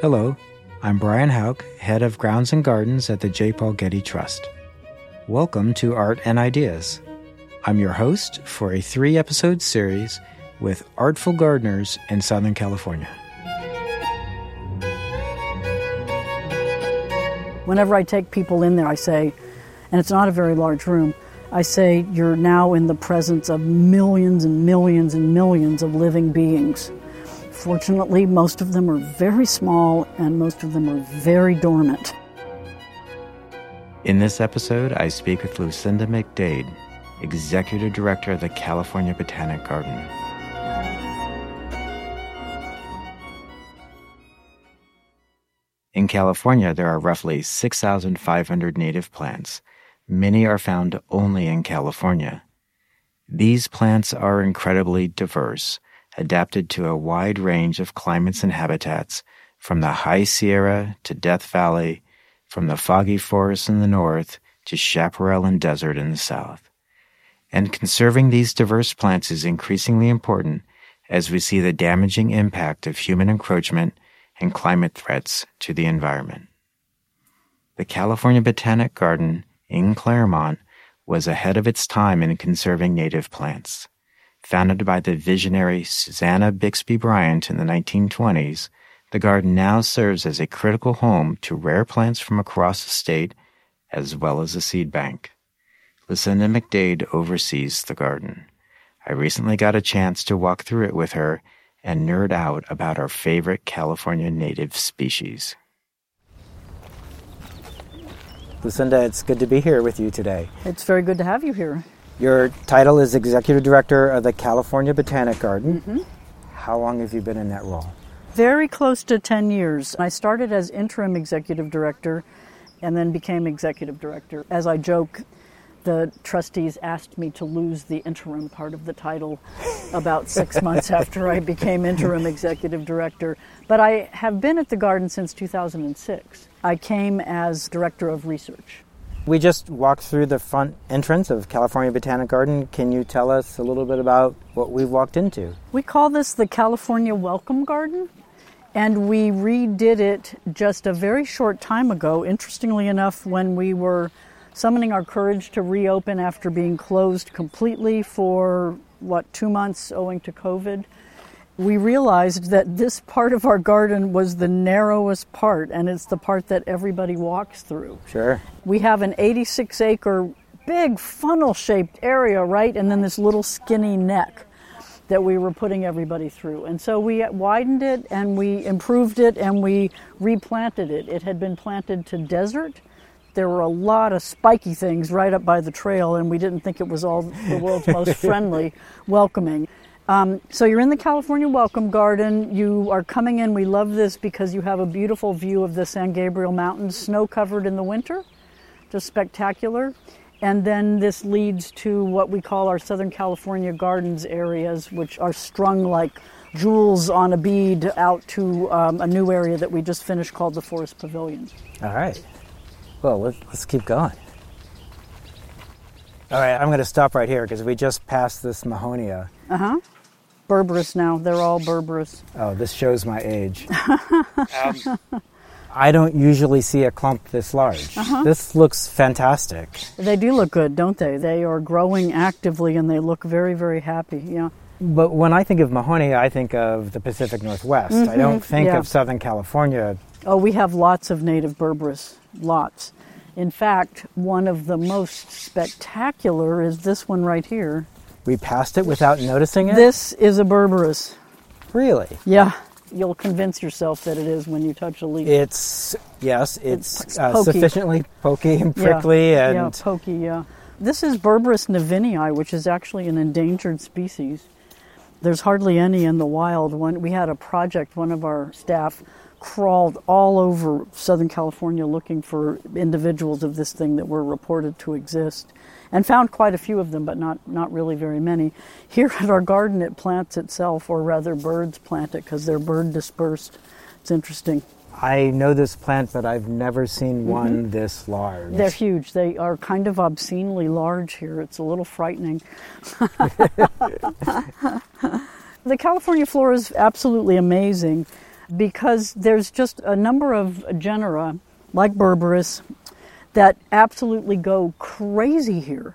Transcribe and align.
Hello, 0.00 0.34
I'm 0.82 0.96
Brian 0.96 1.28
Houck, 1.28 1.62
head 1.78 2.00
of 2.00 2.16
grounds 2.16 2.54
and 2.54 2.64
gardens 2.64 3.10
at 3.10 3.20
the 3.20 3.28
J. 3.28 3.52
Paul 3.52 3.74
Getty 3.74 4.00
Trust. 4.00 4.48
Welcome 5.28 5.74
to 5.74 5.94
Art 5.94 6.18
and 6.24 6.38
Ideas. 6.38 7.02
I'm 7.66 7.78
your 7.78 7.92
host 7.92 8.40
for 8.46 8.72
a 8.72 8.80
three 8.80 9.18
episode 9.18 9.60
series 9.60 10.18
with 10.58 10.88
artful 10.96 11.34
gardeners 11.34 11.98
in 12.08 12.22
Southern 12.22 12.54
California. 12.54 13.08
Whenever 17.66 17.94
I 17.94 18.02
take 18.02 18.30
people 18.30 18.62
in 18.62 18.76
there, 18.76 18.88
I 18.88 18.94
say, 18.94 19.34
and 19.92 20.00
it's 20.00 20.10
not 20.10 20.28
a 20.28 20.32
very 20.32 20.54
large 20.54 20.86
room, 20.86 21.12
I 21.52 21.60
say, 21.60 22.06
you're 22.10 22.36
now 22.36 22.72
in 22.72 22.86
the 22.86 22.94
presence 22.94 23.50
of 23.50 23.60
millions 23.60 24.46
and 24.46 24.64
millions 24.64 25.12
and 25.12 25.34
millions 25.34 25.82
of 25.82 25.94
living 25.94 26.32
beings. 26.32 26.90
Fortunately, 27.60 28.24
most 28.24 28.62
of 28.62 28.72
them 28.72 28.88
are 28.88 28.96
very 28.96 29.44
small 29.44 30.08
and 30.16 30.38
most 30.38 30.62
of 30.62 30.72
them 30.72 30.88
are 30.88 31.00
very 31.20 31.54
dormant. 31.54 32.14
In 34.04 34.18
this 34.18 34.40
episode, 34.40 34.94
I 34.94 35.08
speak 35.08 35.42
with 35.42 35.58
Lucinda 35.58 36.06
McDade, 36.06 36.66
Executive 37.20 37.92
Director 37.92 38.32
of 38.32 38.40
the 38.40 38.48
California 38.48 39.12
Botanic 39.12 39.62
Garden. 39.68 39.92
In 45.92 46.08
California, 46.08 46.72
there 46.72 46.88
are 46.88 46.98
roughly 46.98 47.42
6,500 47.42 48.78
native 48.78 49.12
plants. 49.12 49.60
Many 50.08 50.46
are 50.46 50.56
found 50.56 50.98
only 51.10 51.46
in 51.46 51.62
California. 51.62 52.42
These 53.28 53.68
plants 53.68 54.14
are 54.14 54.42
incredibly 54.42 55.08
diverse 55.08 55.78
adapted 56.16 56.68
to 56.70 56.86
a 56.86 56.96
wide 56.96 57.38
range 57.38 57.80
of 57.80 57.94
climates 57.94 58.42
and 58.42 58.52
habitats, 58.52 59.22
from 59.58 59.80
the 59.80 59.92
high 59.92 60.24
Sierra 60.24 60.96
to 61.04 61.14
Death 61.14 61.46
Valley, 61.46 62.02
from 62.46 62.66
the 62.66 62.76
foggy 62.76 63.18
forests 63.18 63.68
in 63.68 63.80
the 63.80 63.86
north 63.86 64.40
to 64.64 64.76
chaparral 64.76 65.44
and 65.44 65.60
desert 65.60 65.96
in 65.96 66.10
the 66.10 66.16
south. 66.16 66.70
And 67.52 67.72
conserving 67.72 68.30
these 68.30 68.54
diverse 68.54 68.94
plants 68.94 69.30
is 69.30 69.44
increasingly 69.44 70.08
important 70.08 70.62
as 71.08 71.30
we 71.30 71.40
see 71.40 71.60
the 71.60 71.72
damaging 71.72 72.30
impact 72.30 72.86
of 72.86 72.98
human 72.98 73.28
encroachment 73.28 73.94
and 74.40 74.54
climate 74.54 74.94
threats 74.94 75.44
to 75.58 75.74
the 75.74 75.84
environment. 75.84 76.46
The 77.76 77.84
California 77.84 78.40
Botanic 78.40 78.94
Garden 78.94 79.44
in 79.68 79.94
Claremont 79.94 80.58
was 81.06 81.26
ahead 81.26 81.56
of 81.56 81.66
its 81.66 81.86
time 81.86 82.22
in 82.22 82.36
conserving 82.36 82.94
native 82.94 83.30
plants. 83.30 83.88
Founded 84.50 84.84
by 84.84 84.98
the 84.98 85.14
visionary 85.14 85.84
Susanna 85.84 86.50
Bixby 86.50 86.96
Bryant 86.96 87.50
in 87.50 87.56
the 87.56 87.62
1920s, 87.62 88.68
the 89.12 89.20
garden 89.20 89.54
now 89.54 89.80
serves 89.80 90.26
as 90.26 90.40
a 90.40 90.46
critical 90.48 90.94
home 90.94 91.38
to 91.42 91.54
rare 91.54 91.84
plants 91.84 92.18
from 92.18 92.40
across 92.40 92.82
the 92.82 92.90
state, 92.90 93.32
as 93.92 94.16
well 94.16 94.40
as 94.40 94.56
a 94.56 94.60
seed 94.60 94.90
bank. 94.90 95.30
Lucinda 96.08 96.46
McDade 96.46 97.06
oversees 97.14 97.84
the 97.84 97.94
garden. 97.94 98.46
I 99.06 99.12
recently 99.12 99.56
got 99.56 99.76
a 99.76 99.80
chance 99.80 100.24
to 100.24 100.36
walk 100.36 100.64
through 100.64 100.86
it 100.86 100.96
with 100.96 101.12
her 101.12 101.44
and 101.84 102.08
nerd 102.08 102.32
out 102.32 102.64
about 102.68 102.98
our 102.98 103.08
favorite 103.08 103.64
California 103.64 104.32
native 104.32 104.74
species. 104.74 105.54
Lucinda, 108.64 109.04
it's 109.04 109.22
good 109.22 109.38
to 109.38 109.46
be 109.46 109.60
here 109.60 109.80
with 109.80 110.00
you 110.00 110.10
today. 110.10 110.48
It's 110.64 110.82
very 110.82 111.02
good 111.02 111.18
to 111.18 111.24
have 111.24 111.44
you 111.44 111.52
here. 111.52 111.84
Your 112.20 112.50
title 112.66 113.00
is 113.00 113.14
Executive 113.14 113.62
Director 113.62 114.10
of 114.10 114.24
the 114.24 114.32
California 114.34 114.92
Botanic 114.92 115.38
Garden. 115.38 115.80
Mm-hmm. 115.80 115.98
How 116.52 116.78
long 116.78 117.00
have 117.00 117.14
you 117.14 117.22
been 117.22 117.38
in 117.38 117.48
that 117.48 117.64
role? 117.64 117.90
Very 118.34 118.68
close 118.68 119.02
to 119.04 119.18
10 119.18 119.50
years. 119.50 119.96
I 119.98 120.10
started 120.10 120.52
as 120.52 120.68
interim 120.68 121.16
executive 121.16 121.70
director 121.70 122.22
and 122.82 122.94
then 122.94 123.10
became 123.10 123.46
executive 123.46 123.98
director. 123.98 124.44
As 124.50 124.66
I 124.66 124.76
joke, 124.76 125.22
the 125.84 126.12
trustees 126.22 126.76
asked 126.82 127.16
me 127.16 127.30
to 127.30 127.46
lose 127.46 127.84
the 127.84 128.02
interim 128.04 128.50
part 128.50 128.74
of 128.74 128.84
the 128.84 128.92
title 128.92 129.40
about 129.94 130.28
six 130.28 130.60
months 130.62 130.90
after 130.90 131.26
I 131.30 131.40
became 131.40 131.86
interim 131.86 132.26
executive 132.26 132.84
director. 132.84 133.38
But 133.66 133.80
I 133.80 134.10
have 134.12 134.42
been 134.42 134.58
at 134.58 134.68
the 134.68 134.76
garden 134.76 135.08
since 135.08 135.32
2006. 135.32 136.48
I 136.62 136.76
came 136.76 137.18
as 137.18 137.66
director 137.70 138.10
of 138.10 138.26
research. 138.26 138.84
We 139.26 139.38
just 139.38 139.68
walked 139.68 140.02
through 140.02 140.26
the 140.26 140.38
front 140.38 140.74
entrance 140.88 141.28
of 141.28 141.50
California 141.50 141.92
Botanic 141.92 142.28
Garden. 142.28 142.66
Can 142.68 142.90
you 142.90 143.04
tell 143.04 143.30
us 143.30 143.58
a 143.58 143.62
little 143.62 143.84
bit 143.84 143.98
about 143.98 144.34
what 144.54 144.72
we've 144.72 144.88
walked 144.88 145.16
into? 145.18 145.54
We 145.72 145.82
call 145.82 146.08
this 146.08 146.32
the 146.32 146.46
California 146.46 147.14
Welcome 147.14 147.64
Garden, 147.64 148.08
and 148.74 149.08
we 149.10 149.30
redid 149.30 150.00
it 150.00 150.40
just 150.54 150.86
a 150.86 150.94
very 150.94 151.26
short 151.26 151.60
time 151.60 151.90
ago. 151.90 152.24
Interestingly 152.24 152.88
enough, 152.88 153.26
when 153.26 153.56
we 153.56 153.74
were 153.74 154.10
summoning 154.54 154.90
our 154.90 155.04
courage 155.04 155.50
to 155.50 155.60
reopen 155.60 156.18
after 156.18 156.48
being 156.48 156.78
closed 156.78 157.30
completely 157.34 158.02
for 158.02 158.78
what, 159.00 159.30
two 159.34 159.50
months 159.50 159.92
owing 159.92 160.20
to 160.20 160.32
COVID 160.32 160.84
we 161.60 161.76
realized 161.76 162.50
that 162.50 162.78
this 162.78 163.00
part 163.00 163.34
of 163.34 163.44
our 163.44 163.58
garden 163.58 164.14
was 164.14 164.36
the 164.36 164.48
narrowest 164.48 165.30
part, 165.32 165.70
and 165.70 165.90
it's 165.90 166.06
the 166.06 166.16
part 166.16 166.48
that 166.48 166.64
everybody 166.66 167.16
walks 167.16 167.60
through. 167.60 167.98
Sure. 168.06 168.40
We 168.64 168.78
have 168.78 169.02
an 169.02 169.14
86 169.18 169.78
acre, 169.82 170.32
big 170.66 170.98
funnel 170.98 171.52
shaped 171.52 171.98
area, 172.00 172.42
right? 172.42 172.74
And 172.74 172.90
then 172.90 173.02
this 173.02 173.18
little 173.18 173.42
skinny 173.42 173.98
neck 173.98 174.46
that 175.08 175.22
we 175.22 175.36
were 175.36 175.50
putting 175.50 175.84
everybody 175.84 176.30
through. 176.30 176.64
And 176.64 176.80
so 176.80 176.98
we 176.98 177.28
widened 177.28 177.82
it 177.82 178.06
and 178.10 178.38
we 178.38 178.64
improved 178.64 179.18
it 179.18 179.36
and 179.36 179.60
we 179.62 179.90
replanted 180.18 180.90
it. 180.90 181.08
It 181.08 181.24
had 181.24 181.38
been 181.38 181.56
planted 181.56 182.06
to 182.06 182.18
desert. 182.18 182.80
There 183.34 183.48
were 183.48 183.60
a 183.60 183.68
lot 183.68 184.14
of 184.14 184.22
spiky 184.22 184.72
things 184.72 185.12
right 185.12 185.34
up 185.34 185.44
by 185.44 185.60
the 185.60 185.70
trail, 185.70 186.16
and 186.16 186.30
we 186.30 186.38
didn't 186.38 186.60
think 186.60 186.80
it 186.80 186.88
was 186.88 187.04
all 187.04 187.22
the 187.22 187.58
world's 187.58 187.86
most 187.86 188.14
friendly, 188.16 188.72
welcoming. 189.06 189.68
Um, 190.10 190.40
so 190.50 190.64
you're 190.64 190.80
in 190.80 190.90
the 190.90 190.96
California 190.96 191.46
Welcome 191.46 191.88
Garden. 191.88 192.52
You 192.52 192.90
are 192.90 193.04
coming 193.04 193.38
in. 193.38 193.54
We 193.54 193.64
love 193.64 193.92
this 193.92 194.16
because 194.16 194.52
you 194.52 194.60
have 194.60 194.80
a 194.80 194.84
beautiful 194.84 195.32
view 195.32 195.62
of 195.62 195.76
the 195.76 195.86
San 195.86 196.12
Gabriel 196.12 196.50
Mountains, 196.50 196.96
snow 196.96 197.28
covered 197.28 197.64
in 197.64 197.76
the 197.76 197.82
winter, 197.84 198.24
just 198.90 199.06
spectacular. 199.06 199.94
And 200.42 200.64
then 200.64 200.98
this 200.98 201.24
leads 201.24 201.70
to 201.82 202.02
what 202.02 202.28
we 202.28 202.40
call 202.40 202.66
our 202.66 202.76
Southern 202.76 203.08
California 203.08 203.72
Gardens 203.72 204.24
areas, 204.26 204.90
which 204.90 205.20
are 205.20 205.32
strung 205.32 205.84
like 205.84 206.18
jewels 206.56 207.08
on 207.08 207.32
a 207.32 207.36
bead 207.36 207.92
out 207.96 208.26
to 208.28 208.68
um, 208.72 209.00
a 209.00 209.06
new 209.06 209.30
area 209.30 209.56
that 209.58 209.70
we 209.70 209.80
just 209.80 210.02
finished 210.02 210.34
called 210.34 210.54
the 210.54 210.62
Forest 210.62 210.98
Pavilion. 210.98 211.48
All 211.84 211.94
right. 211.94 212.20
Well, 213.02 213.20
let's, 213.20 213.38
let's 213.46 213.64
keep 213.64 213.84
going. 213.84 214.16
All 216.32 216.40
right, 216.40 216.56
I'm 216.56 216.66
going 216.66 216.78
to 216.78 216.84
stop 216.84 217.14
right 217.14 217.28
here 217.28 217.42
because 217.42 217.62
we 217.62 217.76
just 217.76 218.04
passed 218.08 218.42
this 218.42 218.64
Mahonia. 218.64 219.28
Uh 219.48 219.56
huh 219.56 219.80
berberis 220.50 220.96
now. 220.96 221.16
They're 221.16 221.34
all 221.34 221.60
berberis. 221.60 222.22
Oh, 222.34 222.54
this 222.54 222.72
shows 222.72 223.06
my 223.06 223.20
age. 223.20 223.68
um, 224.64 224.98
I 225.72 225.92
don't 225.92 226.16
usually 226.16 226.60
see 226.60 226.82
a 226.82 226.90
clump 226.90 227.30
this 227.30 227.54
large. 227.54 227.96
Uh-huh. 227.96 228.24
This 228.24 228.56
looks 228.56 228.88
fantastic. 228.88 229.68
They 229.96 230.16
do 230.16 230.32
look 230.32 230.50
good, 230.50 230.74
don't 230.74 230.98
they? 230.98 231.16
They 231.16 231.44
are 231.44 231.60
growing 231.60 232.12
actively 232.12 232.76
and 232.76 232.90
they 232.90 232.98
look 232.98 233.22
very, 233.22 233.54
very 233.54 233.80
happy. 233.80 234.18
Yeah. 234.26 234.50
But 234.80 235.10
when 235.10 235.32
I 235.32 235.44
think 235.44 235.60
of 235.60 235.70
Mahonia, 235.70 236.16
I 236.16 236.28
think 236.28 236.54
of 236.54 236.92
the 236.92 237.00
Pacific 237.00 237.42
Northwest. 237.42 237.94
Mm-hmm. 237.94 238.10
I 238.10 238.16
don't 238.16 238.44
think 238.44 238.66
yeah. 238.66 238.78
of 238.78 238.88
Southern 238.88 239.18
California. 239.18 239.96
Oh, 240.26 240.36
we 240.36 240.52
have 240.52 240.74
lots 240.74 241.10
of 241.10 241.22
native 241.22 241.56
berberis. 241.56 242.16
Lots. 242.40 242.92
In 243.36 243.50
fact, 243.50 244.06
one 244.14 244.48
of 244.48 244.66
the 244.66 244.76
most 244.76 245.30
spectacular 245.30 246.62
is 246.62 246.80
this 246.80 247.06
one 247.06 247.24
right 247.24 247.46
here. 247.46 247.86
We 248.26 248.36
passed 248.36 248.78
it 248.78 248.86
without 248.86 249.20
noticing 249.20 249.68
it? 249.68 249.76
This 249.76 250.12
is 250.12 250.38
a 250.38 250.44
Berberis. 250.44 251.14
Really? 251.72 252.18
Yeah. 252.24 252.52
You'll 252.92 253.14
convince 253.14 253.62
yourself 253.62 254.04
that 254.04 254.18
it 254.18 254.26
is 254.26 254.48
when 254.48 254.62
you 254.62 254.74
touch 254.74 255.00
a 255.02 255.06
leaf. 255.06 255.28
It's, 255.28 255.94
yes, 256.20 256.56
it's, 256.58 257.02
it's 257.02 257.18
uh, 257.18 257.42
sufficiently 257.42 258.04
pokey 258.20 258.56
and 258.56 258.74
prickly. 258.74 259.30
Yeah, 259.30 259.50
and 259.50 259.74
yeah, 259.74 259.82
pokey, 259.82 260.14
yeah. 260.14 260.44
This 260.80 261.02
is 261.02 261.16
Berberis 261.16 261.68
nevinii, 261.68 262.34
which 262.34 262.52
is 262.52 262.66
actually 262.66 263.06
an 263.06 263.16
endangered 263.16 263.80
species. 263.80 264.44
There's 265.22 265.42
hardly 265.42 265.78
any 265.78 266.04
in 266.04 266.18
the 266.18 266.26
wild. 266.26 266.74
When 266.74 267.00
we 267.00 267.12
had 267.12 267.28
a 267.28 267.34
project, 267.34 267.96
one 267.96 268.10
of 268.10 268.24
our 268.24 268.52
staff 268.52 269.02
crawled 269.38 270.02
all 270.06 270.38
over 270.38 270.86
Southern 270.92 271.28
California 271.28 271.86
looking 271.86 272.22
for 272.22 272.58
individuals 272.74 273.42
of 273.42 273.56
this 273.56 273.72
thing 273.72 273.96
that 273.96 274.08
were 274.08 274.24
reported 274.24 274.78
to 274.80 274.94
exist 274.94 275.52
and 275.92 276.06
found 276.06 276.30
quite 276.30 276.54
a 276.54 276.58
few 276.58 276.78
of 276.78 276.90
them, 276.90 277.04
but 277.04 277.18
not, 277.18 277.38
not 277.46 277.72
really 277.72 277.96
very 277.96 278.20
many. 278.20 278.52
Here 278.88 279.12
at 279.20 279.30
our 279.30 279.40
garden, 279.40 279.82
it 279.82 279.96
plants 279.96 280.36
itself, 280.36 280.88
or 280.90 281.02
rather, 281.02 281.34
birds 281.34 281.78
plant 281.78 282.14
it 282.14 282.24
because 282.24 282.46
they're 282.46 282.58
bird 282.58 282.92
dispersed. 282.92 283.58
It's 284.00 284.10
interesting. 284.10 284.62
I 284.92 285.30
know 285.30 285.54
this 285.54 285.76
plant, 285.76 286.12
but 286.12 286.24
I've 286.24 286.48
never 286.48 286.86
seen 286.86 287.20
mm-hmm. 287.20 287.28
one 287.28 287.62
mm-hmm. 287.62 287.70
this 287.70 288.08
large. 288.08 288.54
They're 288.54 288.70
huge. 288.70 289.12
They 289.12 289.36
are 289.36 289.56
kind 289.56 289.86
of 289.86 289.98
obscenely 289.98 290.68
large 290.68 291.14
here. 291.14 291.40
It's 291.40 291.58
a 291.58 291.62
little 291.62 291.84
frightening. 291.84 292.42
the 295.64 295.76
California 295.78 296.26
flora 296.26 296.54
is 296.54 296.72
absolutely 296.72 297.36
amazing. 297.36 298.06
because 298.56 299.14
there's 299.14 299.50
just 299.50 299.80
a 299.80 299.94
number 299.94 300.34
of 300.34 300.64
genera, 300.78 301.38
like 301.72 301.94
Berberis, 301.94 302.62
that 303.32 303.56
absolutely 303.72 304.36
go 304.36 304.74
crazy 304.78 305.60
here 305.60 305.94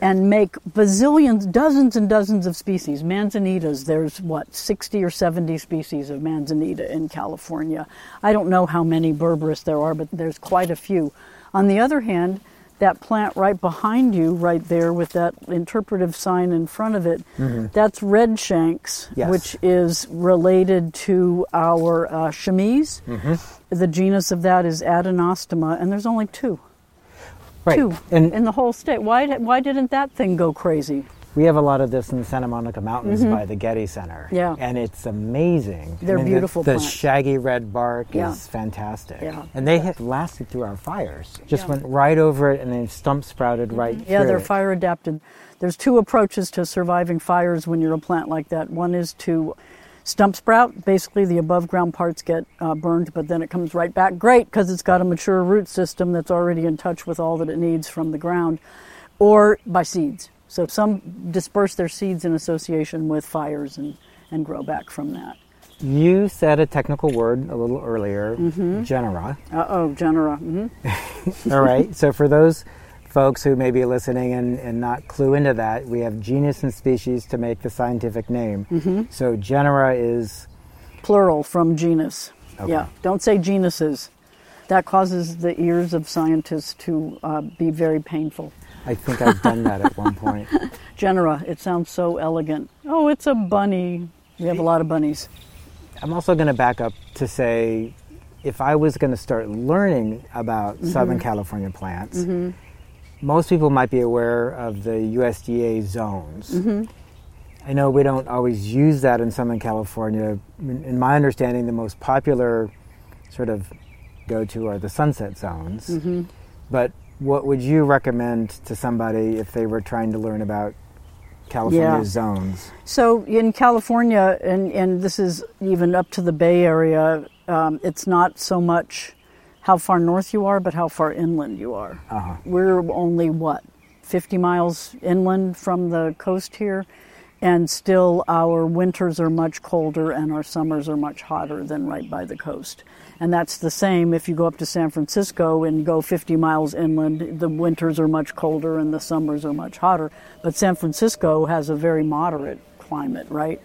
and 0.00 0.28
make 0.28 0.52
bazillions, 0.70 1.50
dozens 1.50 1.96
and 1.96 2.08
dozens 2.08 2.46
of 2.46 2.56
species. 2.56 3.02
Manzanitas, 3.02 3.86
there's 3.86 4.20
what, 4.20 4.54
60 4.54 5.02
or 5.02 5.10
70 5.10 5.56
species 5.58 6.10
of 6.10 6.20
manzanita 6.20 6.92
in 6.92 7.08
California. 7.08 7.86
I 8.22 8.32
don't 8.32 8.48
know 8.48 8.66
how 8.66 8.84
many 8.84 9.12
Berberis 9.12 9.64
there 9.64 9.80
are, 9.80 9.94
but 9.94 10.08
there's 10.12 10.38
quite 10.38 10.70
a 10.70 10.76
few. 10.76 11.12
On 11.52 11.68
the 11.68 11.78
other 11.78 12.00
hand, 12.00 12.40
that 12.80 13.00
plant 13.00 13.36
right 13.36 13.58
behind 13.58 14.14
you, 14.14 14.34
right 14.34 14.62
there 14.64 14.92
with 14.92 15.10
that 15.10 15.34
interpretive 15.46 16.16
sign 16.16 16.50
in 16.52 16.66
front 16.66 16.96
of 16.96 17.06
it, 17.06 17.22
mm-hmm. 17.38 17.66
that's 17.72 18.00
redshanks, 18.00 19.08
yes. 19.14 19.30
which 19.30 19.56
is 19.62 20.06
related 20.10 20.92
to 20.92 21.46
our 21.54 22.06
uh, 22.08 22.30
chamise. 22.30 23.00
Mm-hmm. 23.02 23.34
The 23.74 23.86
genus 23.86 24.32
of 24.32 24.42
that 24.42 24.66
is 24.66 24.82
Adenostoma, 24.82 25.80
and 25.80 25.90
there's 25.90 26.06
only 26.06 26.26
two. 26.26 26.58
Right. 27.64 27.76
Two 27.76 27.96
and 28.10 28.32
in 28.32 28.44
the 28.44 28.52
whole 28.52 28.72
state. 28.72 29.02
Why, 29.02 29.26
why 29.38 29.60
didn't 29.60 29.90
that 29.90 30.10
thing 30.12 30.36
go 30.36 30.52
crazy? 30.52 31.04
We 31.34 31.44
have 31.44 31.56
a 31.56 31.60
lot 31.60 31.80
of 31.80 31.90
this 31.90 32.10
in 32.10 32.18
the 32.18 32.24
Santa 32.24 32.46
Monica 32.46 32.80
Mountains 32.80 33.20
mm-hmm. 33.20 33.32
by 33.32 33.44
the 33.44 33.56
Getty 33.56 33.86
Center. 33.86 34.28
Yeah. 34.30 34.54
And 34.56 34.78
it's 34.78 35.04
amazing. 35.06 35.98
They're 36.00 36.18
I 36.18 36.22
mean, 36.22 36.32
beautiful 36.32 36.62
The, 36.62 36.74
the 36.74 36.78
shaggy 36.78 37.38
red 37.38 37.72
bark 37.72 38.08
yeah. 38.12 38.30
is 38.30 38.46
fantastic. 38.46 39.20
Yeah. 39.20 39.46
And 39.52 39.66
they 39.66 39.80
have 39.80 39.98
lasted 39.98 40.48
through 40.48 40.62
our 40.62 40.76
fires. 40.76 41.40
Just 41.46 41.64
yeah. 41.64 41.70
went 41.70 41.86
right 41.86 42.18
over 42.18 42.52
it 42.52 42.60
and 42.60 42.72
then 42.72 42.86
stump 42.86 43.24
sprouted 43.24 43.70
mm-hmm. 43.70 43.78
right 43.80 44.08
Yeah, 44.08 44.22
they're 44.24 44.36
it. 44.36 44.46
fire 44.46 44.70
adapted. 44.70 45.20
There's 45.58 45.76
two 45.76 45.98
approaches 45.98 46.52
to 46.52 46.64
surviving 46.64 47.18
fires 47.18 47.66
when 47.66 47.80
you're 47.80 47.94
a 47.94 47.98
plant 47.98 48.28
like 48.28 48.50
that. 48.50 48.70
One 48.70 48.94
is 48.94 49.14
to 49.14 49.56
stump 50.04 50.36
sprout. 50.36 50.84
Basically, 50.84 51.24
the 51.24 51.38
above 51.38 51.66
ground 51.66 51.94
parts 51.94 52.22
get 52.22 52.46
uh, 52.60 52.74
burned, 52.74 53.12
but 53.12 53.26
then 53.28 53.42
it 53.42 53.50
comes 53.50 53.74
right 53.74 53.92
back. 53.92 54.16
Great, 54.16 54.46
because 54.46 54.70
it's 54.70 54.82
got 54.82 55.00
a 55.00 55.04
mature 55.04 55.42
root 55.42 55.66
system 55.66 56.12
that's 56.12 56.30
already 56.30 56.66
in 56.66 56.76
touch 56.76 57.06
with 57.06 57.18
all 57.18 57.36
that 57.38 57.48
it 57.48 57.58
needs 57.58 57.88
from 57.88 58.12
the 58.12 58.18
ground, 58.18 58.60
or 59.18 59.58
by 59.66 59.82
seeds. 59.82 60.30
So 60.46 60.66
some 60.66 61.00
disperse 61.30 61.74
their 61.74 61.88
seeds 61.88 62.24
in 62.24 62.34
association 62.34 63.08
with 63.08 63.26
fires 63.26 63.76
and, 63.78 63.96
and 64.30 64.44
grow 64.44 64.62
back 64.62 64.90
from 64.90 65.12
that. 65.14 65.36
You 65.80 66.28
said 66.28 66.60
a 66.60 66.66
technical 66.66 67.10
word 67.10 67.50
a 67.50 67.56
little 67.56 67.82
earlier, 67.84 68.36
mm-hmm. 68.36 68.84
genera. 68.84 69.36
Uh 69.52 69.66
oh, 69.68 69.94
genera. 69.94 70.38
Mm-hmm. 70.40 71.50
All 71.52 71.62
right. 71.62 71.94
So 71.96 72.12
for 72.12 72.28
those 72.28 72.64
folks 73.14 73.44
who 73.44 73.54
may 73.54 73.70
be 73.70 73.84
listening 73.84 74.32
and, 74.32 74.58
and 74.58 74.80
not 74.80 75.06
clue 75.06 75.34
into 75.34 75.54
that, 75.54 75.86
we 75.86 76.00
have 76.00 76.18
genus 76.18 76.64
and 76.64 76.74
species 76.74 77.24
to 77.26 77.38
make 77.38 77.62
the 77.62 77.70
scientific 77.70 78.28
name. 78.28 78.66
Mm-hmm. 78.72 79.02
So 79.08 79.36
genera 79.36 79.94
is 79.94 80.48
plural 81.02 81.44
from 81.44 81.76
genus. 81.76 82.32
Okay. 82.58 82.72
Yeah. 82.72 82.88
Don't 83.02 83.22
say 83.22 83.38
genuses. 83.38 84.10
That 84.66 84.84
causes 84.84 85.36
the 85.36 85.58
ears 85.60 85.94
of 85.94 86.08
scientists 86.08 86.74
to 86.84 87.20
uh, 87.22 87.40
be 87.42 87.70
very 87.70 88.00
painful. 88.00 88.52
I 88.84 88.94
think 88.94 89.22
I've 89.22 89.40
done 89.42 89.62
that 89.62 89.80
at 89.80 89.96
one 89.96 90.14
point. 90.14 90.48
Genera, 90.96 91.42
it 91.46 91.60
sounds 91.60 91.90
so 91.90 92.16
elegant. 92.16 92.70
Oh, 92.86 93.08
it's 93.08 93.26
a 93.26 93.34
bunny. 93.34 94.08
We 94.38 94.46
have 94.46 94.58
a 94.58 94.62
lot 94.62 94.80
of 94.80 94.88
bunnies. 94.88 95.28
I'm 96.02 96.12
also 96.12 96.34
going 96.34 96.48
to 96.48 96.54
back 96.54 96.80
up 96.80 96.92
to 97.14 97.28
say 97.28 97.94
if 98.42 98.60
I 98.60 98.76
was 98.76 98.96
going 98.96 99.10
to 99.10 99.16
start 99.16 99.48
learning 99.48 100.24
about 100.34 100.76
mm-hmm. 100.76 100.88
Southern 100.88 101.18
California 101.18 101.70
plants, 101.70 102.18
mm-hmm. 102.18 102.50
Most 103.24 103.48
people 103.48 103.70
might 103.70 103.90
be 103.90 104.00
aware 104.00 104.50
of 104.50 104.84
the 104.84 104.90
USDA 104.90 105.82
zones. 105.82 106.54
Mm-hmm. 106.54 106.84
I 107.66 107.72
know 107.72 107.88
we 107.88 108.02
don't 108.02 108.28
always 108.28 108.72
use 108.72 109.00
that 109.00 109.22
in 109.22 109.30
Southern 109.30 109.58
California. 109.58 110.38
In 110.58 110.98
my 110.98 111.16
understanding, 111.16 111.64
the 111.64 111.72
most 111.72 111.98
popular 112.00 112.70
sort 113.30 113.48
of 113.48 113.72
go 114.28 114.44
to 114.44 114.66
are 114.66 114.78
the 114.78 114.90
sunset 114.90 115.38
zones. 115.38 115.88
Mm-hmm. 115.88 116.24
But 116.70 116.92
what 117.18 117.46
would 117.46 117.62
you 117.62 117.84
recommend 117.84 118.50
to 118.66 118.76
somebody 118.76 119.36
if 119.36 119.52
they 119.52 119.64
were 119.64 119.80
trying 119.80 120.12
to 120.12 120.18
learn 120.18 120.42
about 120.42 120.74
California 121.48 121.88
yeah. 121.88 122.04
zones? 122.04 122.70
So 122.84 123.24
in 123.24 123.54
California, 123.54 124.38
and, 124.42 124.70
and 124.72 125.00
this 125.00 125.18
is 125.18 125.42
even 125.62 125.94
up 125.94 126.10
to 126.10 126.20
the 126.20 126.32
Bay 126.32 126.64
Area, 126.64 127.26
um, 127.48 127.80
it's 127.82 128.06
not 128.06 128.38
so 128.38 128.60
much 128.60 129.14
how 129.64 129.78
far 129.78 129.98
north 129.98 130.34
you 130.34 130.44
are, 130.44 130.60
but 130.60 130.74
how 130.74 130.88
far 130.88 131.10
inland 131.10 131.58
you 131.58 131.72
are. 131.72 131.98
Uh-huh. 132.10 132.36
We're 132.44 132.80
only, 132.92 133.30
what, 133.30 133.64
50 134.02 134.36
miles 134.36 134.94
inland 135.00 135.56
from 135.56 135.88
the 135.88 136.14
coast 136.18 136.56
here? 136.56 136.84
And 137.40 137.68
still, 137.68 138.24
our 138.28 138.66
winters 138.66 139.18
are 139.18 139.30
much 139.30 139.62
colder 139.62 140.10
and 140.10 140.30
our 140.32 140.42
summers 140.42 140.86
are 140.86 140.98
much 140.98 141.22
hotter 141.22 141.64
than 141.64 141.86
right 141.86 142.08
by 142.08 142.26
the 142.26 142.36
coast. 142.36 142.84
And 143.20 143.32
that's 143.32 143.56
the 143.56 143.70
same 143.70 144.12
if 144.12 144.28
you 144.28 144.34
go 144.34 144.46
up 144.46 144.58
to 144.58 144.66
San 144.66 144.90
Francisco 144.90 145.64
and 145.64 145.86
go 145.86 146.02
50 146.02 146.36
miles 146.36 146.74
inland. 146.74 147.40
The 147.40 147.48
winters 147.48 147.98
are 147.98 148.08
much 148.08 148.34
colder 148.34 148.78
and 148.78 148.92
the 148.92 149.00
summers 149.00 149.46
are 149.46 149.54
much 149.54 149.78
hotter. 149.78 150.10
But 150.42 150.54
San 150.54 150.74
Francisco 150.74 151.46
has 151.46 151.70
a 151.70 151.74
very 151.74 152.04
moderate 152.04 152.60
climate, 152.78 153.26
right? 153.30 153.62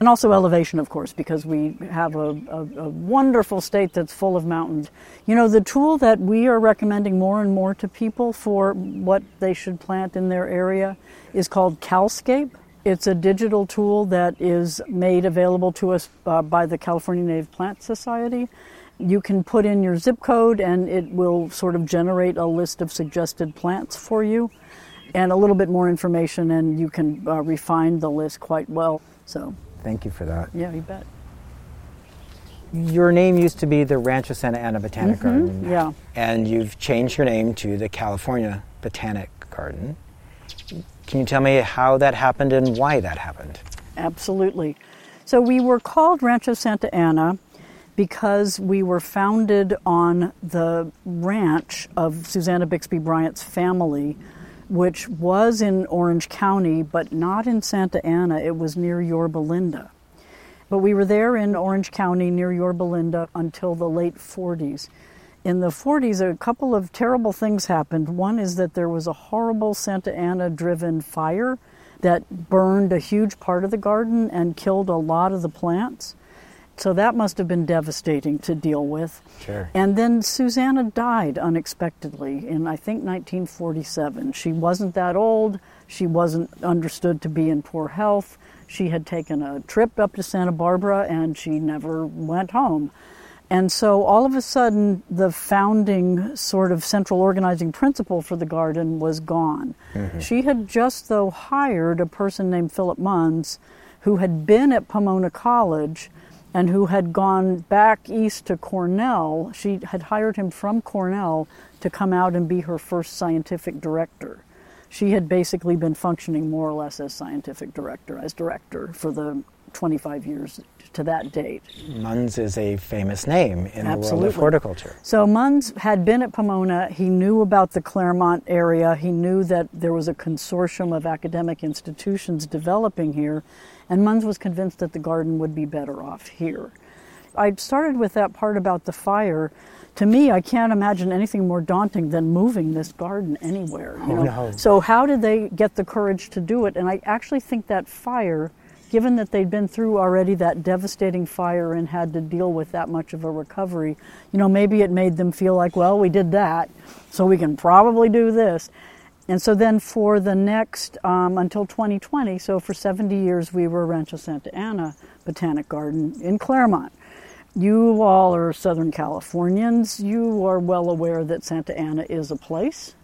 And 0.00 0.08
also 0.08 0.32
elevation, 0.32 0.78
of 0.80 0.88
course, 0.88 1.12
because 1.12 1.46
we 1.46 1.76
have 1.90 2.16
a, 2.16 2.30
a, 2.50 2.68
a, 2.76 2.88
wonderful 2.88 3.60
state 3.60 3.92
that's 3.92 4.12
full 4.12 4.36
of 4.36 4.44
mountains. 4.44 4.90
You 5.24 5.36
know, 5.36 5.46
the 5.46 5.60
tool 5.60 5.98
that 5.98 6.18
we 6.18 6.46
are 6.48 6.58
recommending 6.58 7.18
more 7.18 7.40
and 7.40 7.54
more 7.54 7.74
to 7.76 7.86
people 7.86 8.32
for 8.32 8.72
what 8.74 9.22
they 9.38 9.54
should 9.54 9.78
plant 9.78 10.16
in 10.16 10.28
their 10.28 10.48
area 10.48 10.96
is 11.32 11.46
called 11.46 11.80
Calscape. 11.80 12.50
It's 12.84 13.06
a 13.06 13.14
digital 13.14 13.66
tool 13.66 14.04
that 14.06 14.38
is 14.40 14.82
made 14.88 15.24
available 15.24 15.72
to 15.72 15.90
us 15.90 16.08
uh, 16.26 16.42
by 16.42 16.66
the 16.66 16.76
California 16.76 17.24
Native 17.24 17.50
Plant 17.52 17.82
Society. 17.82 18.48
You 18.98 19.20
can 19.20 19.42
put 19.42 19.64
in 19.64 19.82
your 19.82 19.96
zip 19.96 20.20
code 20.20 20.60
and 20.60 20.88
it 20.88 21.10
will 21.10 21.50
sort 21.50 21.76
of 21.76 21.86
generate 21.86 22.36
a 22.36 22.46
list 22.46 22.82
of 22.82 22.92
suggested 22.92 23.54
plants 23.54 23.96
for 23.96 24.22
you 24.22 24.50
and 25.14 25.30
a 25.30 25.36
little 25.36 25.54
bit 25.54 25.68
more 25.68 25.88
information, 25.88 26.50
and 26.50 26.78
you 26.78 26.90
can 26.90 27.26
uh, 27.26 27.40
refine 27.40 28.00
the 28.00 28.10
list 28.10 28.40
quite 28.40 28.68
well. 28.68 29.00
So, 29.26 29.54
thank 29.84 30.04
you 30.04 30.10
for 30.10 30.24
that. 30.24 30.50
Yeah, 30.54 30.72
you 30.72 30.80
bet. 30.80 31.06
Your 32.72 33.12
name 33.12 33.38
used 33.38 33.60
to 33.60 33.66
be 33.66 33.84
the 33.84 33.98
Rancho 33.98 34.34
Santa 34.34 34.58
Ana 34.58 34.80
Botanic 34.80 35.18
mm-hmm, 35.18 35.28
Garden. 35.28 35.70
Yeah. 35.70 35.92
And 36.16 36.48
you've 36.48 36.76
changed 36.80 37.16
your 37.18 37.24
name 37.24 37.54
to 37.54 37.76
the 37.76 37.88
California 37.88 38.64
Botanic 38.82 39.30
Garden. 39.50 39.96
Can 41.06 41.20
you 41.20 41.26
tell 41.26 41.40
me 41.40 41.58
how 41.58 41.98
that 41.98 42.14
happened 42.14 42.52
and 42.52 42.76
why 42.76 42.98
that 42.98 43.18
happened? 43.18 43.60
Absolutely. 43.96 44.76
So, 45.24 45.40
we 45.40 45.60
were 45.60 45.78
called 45.78 46.22
Rancho 46.22 46.54
Santa 46.54 46.92
Ana 46.92 47.38
because 47.96 48.58
we 48.58 48.82
were 48.82 49.00
founded 49.00 49.74
on 49.86 50.32
the 50.42 50.90
ranch 51.04 51.88
of 51.96 52.26
Susanna 52.26 52.66
Bixby 52.66 52.98
Bryant's 52.98 53.42
family, 53.42 54.16
which 54.68 55.08
was 55.08 55.60
in 55.60 55.86
Orange 55.86 56.28
County, 56.28 56.82
but 56.82 57.12
not 57.12 57.46
in 57.46 57.62
Santa 57.62 58.04
Ana. 58.04 58.38
It 58.38 58.56
was 58.56 58.76
near 58.76 59.00
Yorba 59.00 59.38
Linda. 59.38 59.90
But 60.70 60.78
we 60.78 60.94
were 60.94 61.04
there 61.04 61.36
in 61.36 61.54
Orange 61.54 61.90
County 61.90 62.30
near 62.30 62.52
Yorba 62.52 62.84
Linda 62.84 63.28
until 63.34 63.74
the 63.74 63.88
late 63.88 64.16
40s. 64.16 64.88
In 65.44 65.60
the 65.60 65.68
40s, 65.68 66.20
a 66.20 66.36
couple 66.36 66.74
of 66.74 66.90
terrible 66.90 67.32
things 67.32 67.66
happened. 67.66 68.16
One 68.16 68.38
is 68.38 68.56
that 68.56 68.74
there 68.74 68.88
was 68.88 69.06
a 69.06 69.12
horrible 69.12 69.74
Santa 69.74 70.14
Ana 70.16 70.48
driven 70.48 71.02
fire 71.02 71.58
that 72.00 72.48
burned 72.48 72.92
a 72.92 72.98
huge 72.98 73.38
part 73.40 73.64
of 73.64 73.70
the 73.70 73.76
garden 73.76 74.30
and 74.30 74.56
killed 74.56 74.88
a 74.88 74.96
lot 74.96 75.32
of 75.32 75.42
the 75.42 75.48
plants. 75.48 76.16
So 76.76 76.92
that 76.92 77.14
must 77.14 77.38
have 77.38 77.46
been 77.46 77.66
devastating 77.66 78.38
to 78.40 78.54
deal 78.54 78.86
with. 78.86 79.22
Sure. 79.40 79.70
And 79.74 79.96
then 79.96 80.22
Susanna 80.22 80.84
died 80.84 81.38
unexpectedly 81.38 82.48
in, 82.48 82.66
I 82.66 82.76
think, 82.76 83.04
1947. 83.04 84.32
She 84.32 84.52
wasn't 84.52 84.94
that 84.94 85.16
old. 85.16 85.60
She 85.86 86.06
wasn't 86.06 86.50
understood 86.62 87.22
to 87.22 87.28
be 87.28 87.48
in 87.48 87.62
poor 87.62 87.88
health. 87.88 88.38
She 88.66 88.88
had 88.88 89.06
taken 89.06 89.42
a 89.42 89.60
trip 89.60 89.98
up 89.98 90.14
to 90.14 90.22
Santa 90.22 90.52
Barbara 90.52 91.06
and 91.08 91.36
she 91.38 91.60
never 91.60 92.06
went 92.06 92.50
home. 92.50 92.90
And 93.50 93.70
so 93.70 94.02
all 94.02 94.24
of 94.24 94.34
a 94.34 94.42
sudden, 94.42 95.02
the 95.10 95.30
founding 95.30 96.34
sort 96.34 96.72
of 96.72 96.84
central 96.84 97.20
organizing 97.20 97.72
principle 97.72 98.22
for 98.22 98.36
the 98.36 98.46
garden 98.46 98.98
was 98.98 99.20
gone. 99.20 99.74
Mm-hmm. 99.92 100.18
She 100.18 100.42
had 100.42 100.66
just, 100.66 101.08
though, 101.08 101.30
hired 101.30 102.00
a 102.00 102.06
person 102.06 102.50
named 102.50 102.72
Philip 102.72 102.98
Munz 102.98 103.58
who 104.00 104.16
had 104.16 104.44
been 104.46 104.72
at 104.72 104.88
Pomona 104.88 105.30
College 105.30 106.10
and 106.54 106.70
who 106.70 106.86
had 106.86 107.12
gone 107.12 107.58
back 107.58 108.08
east 108.08 108.46
to 108.46 108.56
Cornell. 108.56 109.50
She 109.52 109.80
had 109.82 110.04
hired 110.04 110.36
him 110.36 110.50
from 110.50 110.80
Cornell 110.80 111.48
to 111.80 111.90
come 111.90 112.12
out 112.12 112.36
and 112.36 112.48
be 112.48 112.60
her 112.60 112.78
first 112.78 113.16
scientific 113.16 113.80
director. 113.80 114.44
She 114.88 115.10
had 115.10 115.28
basically 115.28 115.74
been 115.74 115.94
functioning 115.94 116.48
more 116.48 116.68
or 116.68 116.72
less 116.72 117.00
as 117.00 117.12
scientific 117.12 117.74
director, 117.74 118.16
as 118.16 118.32
director 118.32 118.92
for 118.92 119.10
the 119.10 119.42
25 119.72 120.24
years 120.24 120.60
to 120.92 121.02
that 121.02 121.32
date. 121.32 121.64
Munz 121.88 122.38
is 122.38 122.56
a 122.56 122.76
famous 122.76 123.26
name 123.26 123.66
in 123.66 123.88
Absolutely. 123.88 124.06
the 124.06 124.14
world 124.14 124.24
of 124.26 124.34
horticulture. 124.36 124.96
So 125.02 125.26
Munz 125.26 125.72
had 125.78 126.04
been 126.04 126.22
at 126.22 126.32
Pomona. 126.32 126.88
He 126.88 127.10
knew 127.10 127.40
about 127.40 127.72
the 127.72 127.82
Claremont 127.82 128.44
area. 128.46 128.94
He 128.94 129.10
knew 129.10 129.42
that 129.44 129.68
there 129.72 129.92
was 129.92 130.06
a 130.06 130.14
consortium 130.14 130.96
of 130.96 131.04
academic 131.04 131.64
institutions 131.64 132.46
developing 132.46 133.14
here 133.14 133.42
and 133.88 134.04
Munz 134.04 134.24
was 134.24 134.38
convinced 134.38 134.78
that 134.78 134.92
the 134.92 134.98
garden 134.98 135.38
would 135.38 135.54
be 135.54 135.64
better 135.64 136.02
off 136.02 136.28
here. 136.28 136.72
I 137.36 137.52
started 137.56 137.96
with 137.98 138.14
that 138.14 138.32
part 138.32 138.56
about 138.56 138.84
the 138.84 138.92
fire. 138.92 139.50
To 139.96 140.06
me, 140.06 140.30
I 140.30 140.40
can't 140.40 140.72
imagine 140.72 141.12
anything 141.12 141.46
more 141.46 141.60
daunting 141.60 142.10
than 142.10 142.32
moving 142.32 142.74
this 142.74 142.92
garden 142.92 143.36
anywhere. 143.40 143.98
You 144.06 144.12
Oh, 144.18 144.22
no. 144.22 144.52
So 144.56 144.80
how 144.80 145.06
did 145.06 145.22
they 145.22 145.48
get 145.50 145.74
the 145.74 145.84
courage 145.84 146.30
to 146.30 146.40
do 146.40 146.66
it? 146.66 146.76
And 146.76 146.88
I 146.88 147.00
actually 147.04 147.40
think 147.40 147.66
that 147.68 147.88
fire, 147.88 148.50
given 148.90 149.16
that 149.16 149.30
they'd 149.30 149.50
been 149.50 149.68
through 149.68 149.98
already 149.98 150.34
that 150.36 150.62
devastating 150.62 151.26
fire 151.26 151.72
and 151.72 151.88
had 151.88 152.12
to 152.12 152.20
deal 152.20 152.52
with 152.52 152.72
that 152.72 152.88
much 152.88 153.12
of 153.12 153.24
a 153.24 153.30
recovery, 153.30 153.96
you 154.32 154.38
know, 154.38 154.48
maybe 154.48 154.82
it 154.82 154.90
made 154.90 155.16
them 155.16 155.32
feel 155.32 155.54
like, 155.54 155.76
well, 155.76 155.98
we 155.98 156.08
did 156.08 156.32
that, 156.32 156.70
so 157.10 157.26
we 157.26 157.36
can 157.36 157.56
probably 157.56 158.08
do 158.08 158.30
this. 158.30 158.70
And 159.26 159.40
so 159.40 159.54
then 159.54 159.78
for 159.80 160.20
the 160.20 160.34
next, 160.34 160.98
um, 161.02 161.38
until 161.38 161.64
2020, 161.64 162.38
so 162.38 162.60
for 162.60 162.74
70 162.74 163.16
years, 163.16 163.54
we 163.54 163.66
were 163.66 163.86
Rancho 163.86 164.18
Santa 164.18 164.54
Ana 164.54 164.94
Botanic 165.24 165.68
Garden 165.68 166.14
in 166.20 166.38
Claremont. 166.38 166.92
You 167.56 168.02
all 168.02 168.34
are 168.34 168.52
Southern 168.52 168.90
Californians. 168.90 169.98
You 170.00 170.44
are 170.44 170.58
well 170.58 170.90
aware 170.90 171.24
that 171.24 171.44
Santa 171.44 171.78
Ana 171.78 172.04
is 172.10 172.30
a 172.30 172.36
place. 172.36 172.94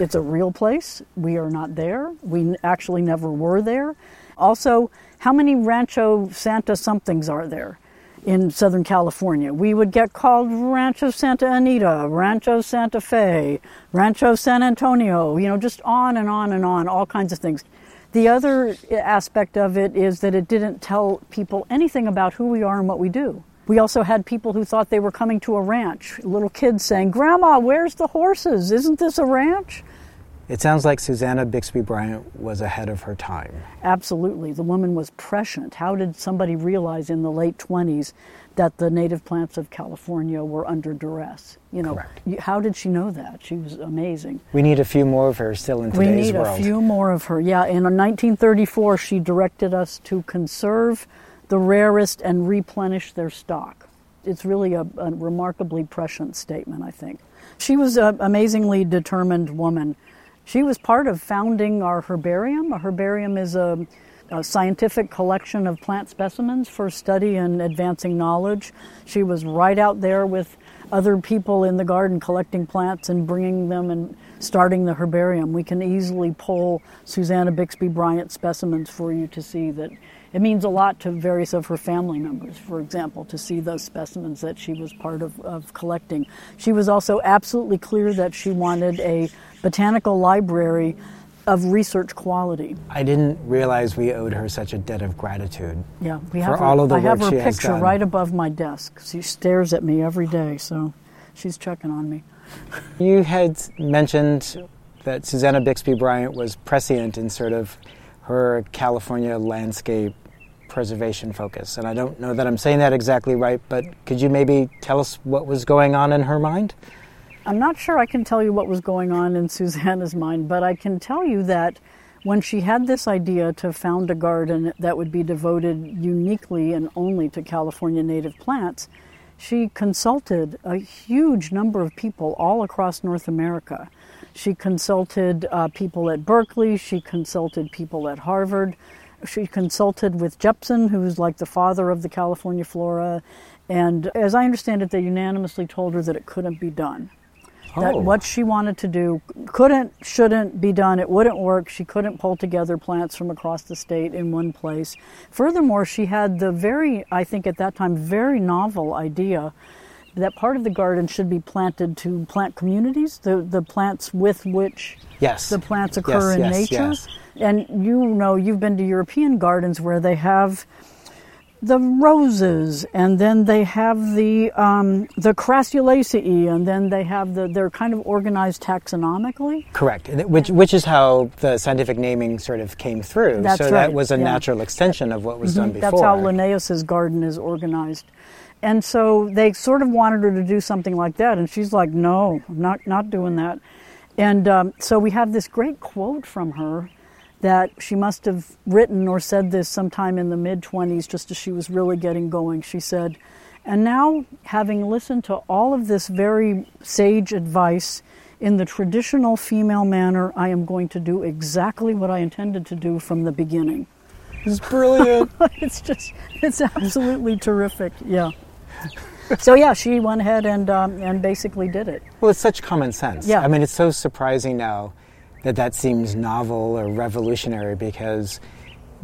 It's 0.00 0.16
a 0.16 0.20
real 0.20 0.50
place. 0.50 1.02
We 1.14 1.36
are 1.36 1.50
not 1.50 1.76
there. 1.76 2.12
We 2.22 2.56
actually 2.64 3.02
never 3.02 3.30
were 3.30 3.62
there. 3.62 3.94
Also, 4.36 4.90
how 5.18 5.32
many 5.32 5.54
Rancho 5.54 6.30
Santa 6.30 6.74
somethings 6.74 7.28
are 7.28 7.46
there 7.46 7.78
in 8.24 8.50
Southern 8.50 8.84
California? 8.84 9.52
We 9.52 9.74
would 9.74 9.90
get 9.90 10.12
called 10.12 10.48
Rancho 10.50 11.10
Santa 11.10 11.50
Anita, 11.50 12.06
Rancho 12.08 12.60
Santa 12.60 13.00
Fe, 13.00 13.60
Rancho 13.92 14.34
San 14.34 14.62
Antonio, 14.62 15.36
you 15.36 15.48
know, 15.48 15.56
just 15.56 15.80
on 15.82 16.16
and 16.16 16.28
on 16.28 16.52
and 16.52 16.64
on, 16.64 16.88
all 16.88 17.06
kinds 17.06 17.32
of 17.32 17.38
things. 17.38 17.64
The 18.12 18.28
other 18.28 18.76
aspect 18.90 19.56
of 19.56 19.76
it 19.76 19.94
is 19.96 20.20
that 20.20 20.34
it 20.34 20.48
didn't 20.48 20.80
tell 20.80 21.20
people 21.30 21.66
anything 21.68 22.06
about 22.06 22.34
who 22.34 22.48
we 22.48 22.62
are 22.62 22.78
and 22.78 22.88
what 22.88 22.98
we 22.98 23.08
do. 23.08 23.44
We 23.66 23.78
also 23.78 24.02
had 24.02 24.24
people 24.24 24.54
who 24.54 24.64
thought 24.64 24.88
they 24.88 24.98
were 24.98 25.12
coming 25.12 25.40
to 25.40 25.56
a 25.56 25.60
ranch, 25.60 26.18
little 26.24 26.48
kids 26.48 26.84
saying, 26.84 27.10
Grandma, 27.10 27.58
where's 27.58 27.96
the 27.96 28.06
horses? 28.06 28.72
Isn't 28.72 28.98
this 28.98 29.18
a 29.18 29.26
ranch? 29.26 29.84
It 30.48 30.62
sounds 30.62 30.86
like 30.86 30.98
Susanna 30.98 31.44
Bixby 31.44 31.82
Bryant 31.82 32.40
was 32.40 32.62
ahead 32.62 32.88
of 32.88 33.02
her 33.02 33.14
time. 33.14 33.52
Absolutely. 33.82 34.52
The 34.52 34.62
woman 34.62 34.94
was 34.94 35.10
prescient. 35.10 35.74
How 35.74 35.94
did 35.94 36.16
somebody 36.16 36.56
realize 36.56 37.10
in 37.10 37.22
the 37.22 37.30
late 37.30 37.58
20s 37.58 38.14
that 38.56 38.78
the 38.78 38.88
native 38.88 39.26
plants 39.26 39.58
of 39.58 39.68
California 39.68 40.42
were 40.42 40.66
under 40.66 40.94
duress? 40.94 41.58
You 41.70 41.82
know, 41.82 41.94
Correct. 41.96 42.40
how 42.40 42.60
did 42.60 42.76
she 42.76 42.88
know 42.88 43.10
that? 43.10 43.40
She 43.44 43.56
was 43.56 43.74
amazing. 43.74 44.40
We 44.54 44.62
need 44.62 44.80
a 44.80 44.86
few 44.86 45.04
more 45.04 45.28
of 45.28 45.36
her 45.36 45.54
still 45.54 45.82
in 45.82 45.92
today's 45.92 46.06
world. 46.06 46.16
We 46.16 46.22
need 46.22 46.34
world. 46.34 46.60
a 46.60 46.62
few 46.62 46.80
more 46.80 47.10
of 47.10 47.24
her. 47.24 47.40
Yeah, 47.40 47.66
in 47.66 47.82
1934, 47.82 48.96
she 48.96 49.18
directed 49.18 49.74
us 49.74 50.00
to 50.04 50.22
conserve 50.22 51.06
the 51.48 51.58
rarest 51.58 52.22
and 52.22 52.48
replenish 52.48 53.12
their 53.12 53.28
stock. 53.28 53.86
It's 54.24 54.46
really 54.46 54.72
a, 54.72 54.86
a 54.96 55.10
remarkably 55.10 55.84
prescient 55.84 56.36
statement, 56.36 56.82
I 56.82 56.90
think. 56.90 57.20
She 57.58 57.76
was 57.76 57.96
an 57.98 58.16
amazingly 58.20 58.84
determined 58.84 59.50
woman. 59.58 59.96
She 60.48 60.62
was 60.62 60.78
part 60.78 61.06
of 61.06 61.20
founding 61.20 61.82
our 61.82 62.00
herbarium. 62.00 62.72
A 62.72 62.78
herbarium 62.78 63.36
is 63.36 63.54
a, 63.54 63.86
a 64.30 64.42
scientific 64.42 65.10
collection 65.10 65.66
of 65.66 65.78
plant 65.78 66.08
specimens 66.08 66.70
for 66.70 66.88
study 66.88 67.36
and 67.36 67.60
advancing 67.60 68.16
knowledge. 68.16 68.72
She 69.04 69.22
was 69.22 69.44
right 69.44 69.78
out 69.78 70.00
there 70.00 70.24
with 70.24 70.56
other 70.90 71.18
people 71.18 71.64
in 71.64 71.76
the 71.76 71.84
garden 71.84 72.18
collecting 72.18 72.66
plants 72.66 73.10
and 73.10 73.26
bringing 73.26 73.68
them 73.68 73.90
and 73.90 74.16
starting 74.38 74.86
the 74.86 74.94
herbarium. 74.94 75.52
We 75.52 75.62
can 75.62 75.82
easily 75.82 76.34
pull 76.38 76.80
Susanna 77.04 77.52
Bixby 77.52 77.88
Bryant 77.88 78.32
specimens 78.32 78.88
for 78.88 79.12
you 79.12 79.26
to 79.26 79.42
see 79.42 79.70
that 79.72 79.90
it 80.32 80.40
means 80.40 80.64
a 80.64 80.68
lot 80.68 81.00
to 81.00 81.10
various 81.10 81.52
of 81.52 81.66
her 81.66 81.76
family 81.76 82.18
members, 82.18 82.58
for 82.58 82.80
example, 82.80 83.24
to 83.26 83.38
see 83.38 83.60
those 83.60 83.82
specimens 83.82 84.40
that 84.42 84.58
she 84.58 84.74
was 84.74 84.92
part 84.92 85.22
of, 85.22 85.38
of 85.40 85.72
collecting. 85.72 86.26
She 86.56 86.72
was 86.72 86.88
also 86.88 87.20
absolutely 87.24 87.78
clear 87.78 88.12
that 88.12 88.34
she 88.34 88.50
wanted 88.50 89.00
a 89.00 89.30
botanical 89.62 90.18
library 90.18 90.96
of 91.46 91.64
research 91.64 92.14
quality. 92.14 92.76
I 92.90 93.02
didn't 93.02 93.38
realize 93.48 93.96
we 93.96 94.12
owed 94.12 94.34
her 94.34 94.50
such 94.50 94.74
a 94.74 94.78
debt 94.78 95.00
of 95.00 95.16
gratitude. 95.16 95.82
Yeah, 95.98 96.18
we 96.34 96.40
For 96.40 96.44
have 96.44 96.58
her, 96.58 96.64
all 96.64 96.80
of 96.80 96.90
the 96.90 96.96
I 96.96 97.00
have 97.00 97.20
her 97.20 97.30
she 97.30 97.36
picture 97.36 97.72
right 97.74 98.02
above 98.02 98.34
my 98.34 98.50
desk. 98.50 99.00
She 99.02 99.22
stares 99.22 99.72
at 99.72 99.82
me 99.82 100.02
every 100.02 100.26
day, 100.26 100.58
so 100.58 100.92
she's 101.32 101.56
checking 101.56 101.90
on 101.90 102.10
me. 102.10 102.22
You 102.98 103.22
had 103.22 103.58
mentioned 103.78 104.68
that 105.04 105.24
Susanna 105.24 105.62
Bixby 105.62 105.94
Bryant 105.94 106.34
was 106.34 106.56
prescient 106.56 107.16
in 107.16 107.30
sort 107.30 107.54
of 107.54 107.78
her 108.28 108.62
California 108.72 109.38
landscape 109.38 110.14
preservation 110.68 111.32
focus. 111.32 111.78
And 111.78 111.86
I 111.86 111.94
don't 111.94 112.20
know 112.20 112.34
that 112.34 112.46
I'm 112.46 112.58
saying 112.58 112.78
that 112.80 112.92
exactly 112.92 113.34
right, 113.34 113.58
but 113.70 113.86
could 114.04 114.20
you 114.20 114.28
maybe 114.28 114.68
tell 114.82 115.00
us 115.00 115.18
what 115.24 115.46
was 115.46 115.64
going 115.64 115.94
on 115.94 116.12
in 116.12 116.20
her 116.20 116.38
mind? 116.38 116.74
I'm 117.46 117.58
not 117.58 117.78
sure 117.78 117.98
I 117.98 118.04
can 118.04 118.24
tell 118.24 118.42
you 118.42 118.52
what 118.52 118.68
was 118.68 118.82
going 118.82 119.12
on 119.12 119.34
in 119.34 119.48
Susanna's 119.48 120.14
mind, 120.14 120.46
but 120.46 120.62
I 120.62 120.74
can 120.74 121.00
tell 121.00 121.24
you 121.24 121.42
that 121.44 121.80
when 122.22 122.42
she 122.42 122.60
had 122.60 122.86
this 122.86 123.08
idea 123.08 123.54
to 123.54 123.72
found 123.72 124.10
a 124.10 124.14
garden 124.14 124.74
that 124.78 124.98
would 124.98 125.10
be 125.10 125.22
devoted 125.22 125.96
uniquely 125.98 126.74
and 126.74 126.90
only 126.94 127.30
to 127.30 127.40
California 127.40 128.02
native 128.02 128.36
plants, 128.36 128.90
she 129.38 129.70
consulted 129.72 130.58
a 130.64 130.76
huge 130.76 131.50
number 131.50 131.80
of 131.80 131.96
people 131.96 132.34
all 132.38 132.62
across 132.62 133.02
North 133.02 133.26
America. 133.26 133.88
She 134.38 134.54
consulted 134.54 135.46
uh, 135.50 135.66
people 135.66 136.10
at 136.10 136.24
Berkeley, 136.24 136.76
she 136.76 137.00
consulted 137.00 137.72
people 137.72 138.08
at 138.08 138.20
Harvard, 138.20 138.76
she 139.26 139.48
consulted 139.48 140.20
with 140.20 140.38
Jepson, 140.38 140.86
who's 140.88 141.18
like 141.18 141.38
the 141.38 141.46
father 141.46 141.90
of 141.90 142.02
the 142.02 142.08
California 142.08 142.64
flora, 142.64 143.20
and 143.68 144.12
as 144.14 144.36
I 144.36 144.44
understand 144.44 144.80
it, 144.80 144.90
they 144.90 145.00
unanimously 145.00 145.66
told 145.66 145.92
her 145.94 146.02
that 146.02 146.14
it 146.14 146.24
couldn't 146.24 146.60
be 146.60 146.70
done 146.70 147.10
that 147.76 147.94
Oh. 147.94 147.98
what 147.98 148.22
she 148.22 148.42
wanted 148.42 148.76
to 148.78 148.88
do 148.88 149.20
couldn't, 149.46 149.92
shouldn't 150.02 150.60
be 150.60 150.72
done. 150.72 150.98
It 150.98 151.08
wouldn't 151.08 151.38
work. 151.38 151.68
She 151.68 151.84
couldn't 151.84 152.18
pull 152.18 152.36
together 152.36 152.76
plants 152.78 153.16
from 153.16 153.30
across 153.30 153.62
the 153.62 153.76
state 153.76 154.14
in 154.14 154.30
one 154.30 154.52
place. 154.52 154.96
Furthermore, 155.30 155.84
she 155.84 156.06
had 156.06 156.38
the 156.38 156.52
very, 156.52 157.04
I 157.10 157.24
think 157.24 157.46
at 157.46 157.56
that 157.58 157.74
time, 157.74 157.96
very 157.96 158.40
novel 158.40 158.94
idea 158.94 159.52
that 160.14 160.34
part 160.34 160.56
of 160.56 160.64
the 160.64 160.70
garden 160.70 161.06
should 161.06 161.30
be 161.30 161.40
planted 161.40 161.96
to 161.98 162.26
plant 162.28 162.54
communities, 162.54 163.18
the, 163.18 163.42
the 163.42 163.62
plants 163.62 164.12
with 164.12 164.44
which 164.46 164.98
Yes. 165.20 165.48
the 165.48 165.58
plants 165.58 165.96
occur 165.96 166.30
Yes, 166.30 166.34
in 166.36 166.40
yes, 166.40 166.54
nature. 166.54 166.88
yes. 166.88 167.08
And 167.36 167.84
you 167.84 168.04
know, 168.06 168.36
you've 168.36 168.60
been 168.60 168.76
to 168.78 168.84
European 168.84 169.38
gardens 169.38 169.80
where 169.80 170.00
they 170.00 170.16
have 170.16 170.66
the 171.60 171.78
roses, 171.78 172.84
and 172.94 173.18
then 173.18 173.44
they 173.44 173.64
have 173.64 174.14
the 174.14 174.52
um, 174.52 175.08
the 175.16 175.34
crassulaceae, 175.34 176.48
and 176.48 176.66
then 176.66 176.88
they 176.88 177.02
have 177.02 177.34
the. 177.34 177.48
They're 177.48 177.70
kind 177.70 177.92
of 177.92 178.06
organized 178.06 178.62
taxonomically. 178.62 179.66
Correct, 179.72 180.08
which, 180.08 180.50
which 180.50 180.72
is 180.72 180.84
how 180.84 181.30
the 181.40 181.58
scientific 181.58 181.98
naming 181.98 182.38
sort 182.38 182.60
of 182.60 182.78
came 182.78 183.02
through. 183.02 183.42
That's 183.42 183.58
so 183.58 183.64
right, 183.64 183.72
that 183.72 183.92
was 183.92 184.12
a 184.12 184.16
yeah. 184.16 184.24
natural 184.24 184.60
extension 184.60 185.10
of 185.10 185.24
what 185.24 185.40
was 185.40 185.56
done 185.56 185.72
before. 185.72 185.90
That's 185.90 186.00
how 186.00 186.16
Linnaeus's 186.20 186.84
garden 186.84 187.24
is 187.24 187.38
organized. 187.38 188.04
And 188.62 188.82
so 188.82 189.28
they 189.32 189.52
sort 189.52 189.82
of 189.82 189.88
wanted 189.88 190.22
her 190.24 190.34
to 190.34 190.42
do 190.42 190.60
something 190.60 190.96
like 190.96 191.16
that, 191.18 191.38
and 191.38 191.48
she's 191.48 191.72
like, 191.72 191.90
"No, 191.90 192.42
I'm 192.48 192.60
not 192.60 192.80
not 192.86 193.10
doing 193.10 193.36
that." 193.36 193.60
And 194.16 194.48
um, 194.48 194.72
so 194.80 194.98
we 194.98 195.12
have 195.12 195.32
this 195.32 195.46
great 195.46 195.78
quote 195.78 196.26
from 196.26 196.52
her 196.52 196.90
that 197.40 197.70
she 197.78 197.94
must 197.94 198.24
have 198.24 198.56
written 198.66 199.06
or 199.06 199.20
said 199.20 199.52
this 199.52 199.68
sometime 199.68 200.18
in 200.18 200.28
the 200.28 200.36
mid 200.36 200.60
20s, 200.60 201.06
just 201.06 201.30
as 201.30 201.36
she 201.36 201.52
was 201.52 201.70
really 201.70 201.96
getting 201.96 202.30
going. 202.30 202.62
She 202.62 202.80
said, 202.80 203.16
"And 203.64 203.84
now, 203.84 204.24
having 204.42 204.88
listened 204.88 205.22
to 205.24 205.34
all 205.48 205.72
of 205.72 205.86
this 205.86 206.08
very 206.08 206.66
sage 206.82 207.32
advice." 207.32 208.02
In 208.40 208.56
the 208.56 208.64
traditional 208.64 209.36
female 209.36 209.84
manner, 209.84 210.32
I 210.36 210.50
am 210.50 210.64
going 210.64 210.88
to 210.90 211.00
do 211.00 211.24
exactly 211.24 211.92
what 211.92 212.08
I 212.08 212.18
intended 212.18 212.66
to 212.66 212.76
do 212.76 213.00
from 213.00 213.24
the 213.24 213.32
beginning 213.32 213.88
It's 214.44 214.60
brilliant. 214.60 215.32
it's 215.56 215.80
just 215.80 216.12
it's 216.34 216.60
absolutely 216.60 217.36
terrific 217.36 217.92
yeah 218.06 218.30
so 219.38 219.54
yeah 219.54 219.72
she 219.72 220.00
went 220.00 220.20
ahead 220.20 220.46
and 220.46 220.70
um, 220.70 221.00
and 221.02 221.20
basically 221.22 221.68
did 221.68 221.88
it 221.88 222.02
well, 222.20 222.30
it's 222.30 222.40
such 222.40 222.62
common 222.62 222.90
sense. 222.92 223.26
Yeah. 223.26 223.40
I 223.40 223.48
mean, 223.48 223.62
it's 223.62 223.72
so 223.72 223.90
surprising 223.92 224.56
now 224.56 224.92
that 225.44 225.54
that 225.56 225.74
seems 225.74 226.14
novel 226.16 226.76
or 226.78 226.88
revolutionary 226.90 227.76
because 227.76 228.40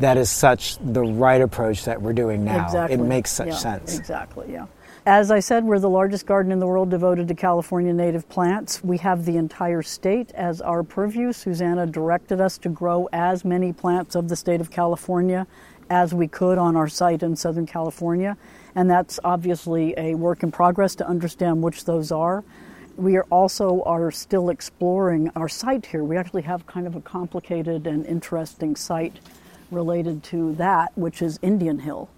that 0.00 0.16
is 0.16 0.28
such 0.30 0.76
the 0.78 1.02
right 1.04 1.40
approach 1.40 1.84
that 1.84 2.02
we're 2.02 2.12
doing 2.12 2.44
now. 2.44 2.64
exactly 2.64 2.94
It 2.96 3.00
makes 3.00 3.30
such 3.30 3.48
Yeah, 3.48 3.54
sense. 3.54 3.96
exactly 3.98 4.50
yeah 4.52 4.66
as 5.06 5.30
i 5.30 5.38
said 5.38 5.62
we're 5.64 5.78
the 5.78 5.88
largest 5.88 6.26
garden 6.26 6.50
in 6.50 6.58
the 6.58 6.66
world 6.66 6.90
devoted 6.90 7.28
to 7.28 7.34
california 7.34 7.92
native 7.92 8.28
plants 8.28 8.82
we 8.82 8.96
have 8.98 9.24
the 9.26 9.36
entire 9.36 9.82
state 9.82 10.32
as 10.32 10.60
our 10.60 10.82
purview 10.82 11.32
susanna 11.32 11.86
directed 11.86 12.40
us 12.40 12.58
to 12.58 12.68
grow 12.68 13.08
as 13.12 13.44
many 13.44 13.72
plants 13.72 14.16
of 14.16 14.28
the 14.28 14.34
state 14.34 14.60
of 14.60 14.70
california 14.72 15.46
as 15.90 16.12
we 16.14 16.26
could 16.26 16.58
on 16.58 16.74
our 16.74 16.88
site 16.88 17.22
in 17.22 17.36
southern 17.36 17.66
california 17.66 18.36
and 18.74 18.90
that's 18.90 19.20
obviously 19.24 19.94
a 19.96 20.14
work 20.14 20.42
in 20.42 20.50
progress 20.50 20.94
to 20.96 21.06
understand 21.06 21.62
which 21.62 21.84
those 21.84 22.10
are 22.10 22.44
we 22.96 23.16
are 23.16 23.26
also 23.30 23.82
are 23.82 24.10
still 24.10 24.50
exploring 24.50 25.30
our 25.34 25.48
site 25.48 25.86
here. 25.86 26.04
We 26.04 26.16
actually 26.16 26.42
have 26.42 26.66
kind 26.66 26.86
of 26.86 26.94
a 26.94 27.00
complicated 27.00 27.86
and 27.86 28.06
interesting 28.06 28.76
site 28.76 29.18
related 29.70 30.22
to 30.24 30.54
that, 30.54 30.96
which 30.96 31.22
is 31.22 31.38
Indian 31.42 31.80
Hill. 31.80 32.08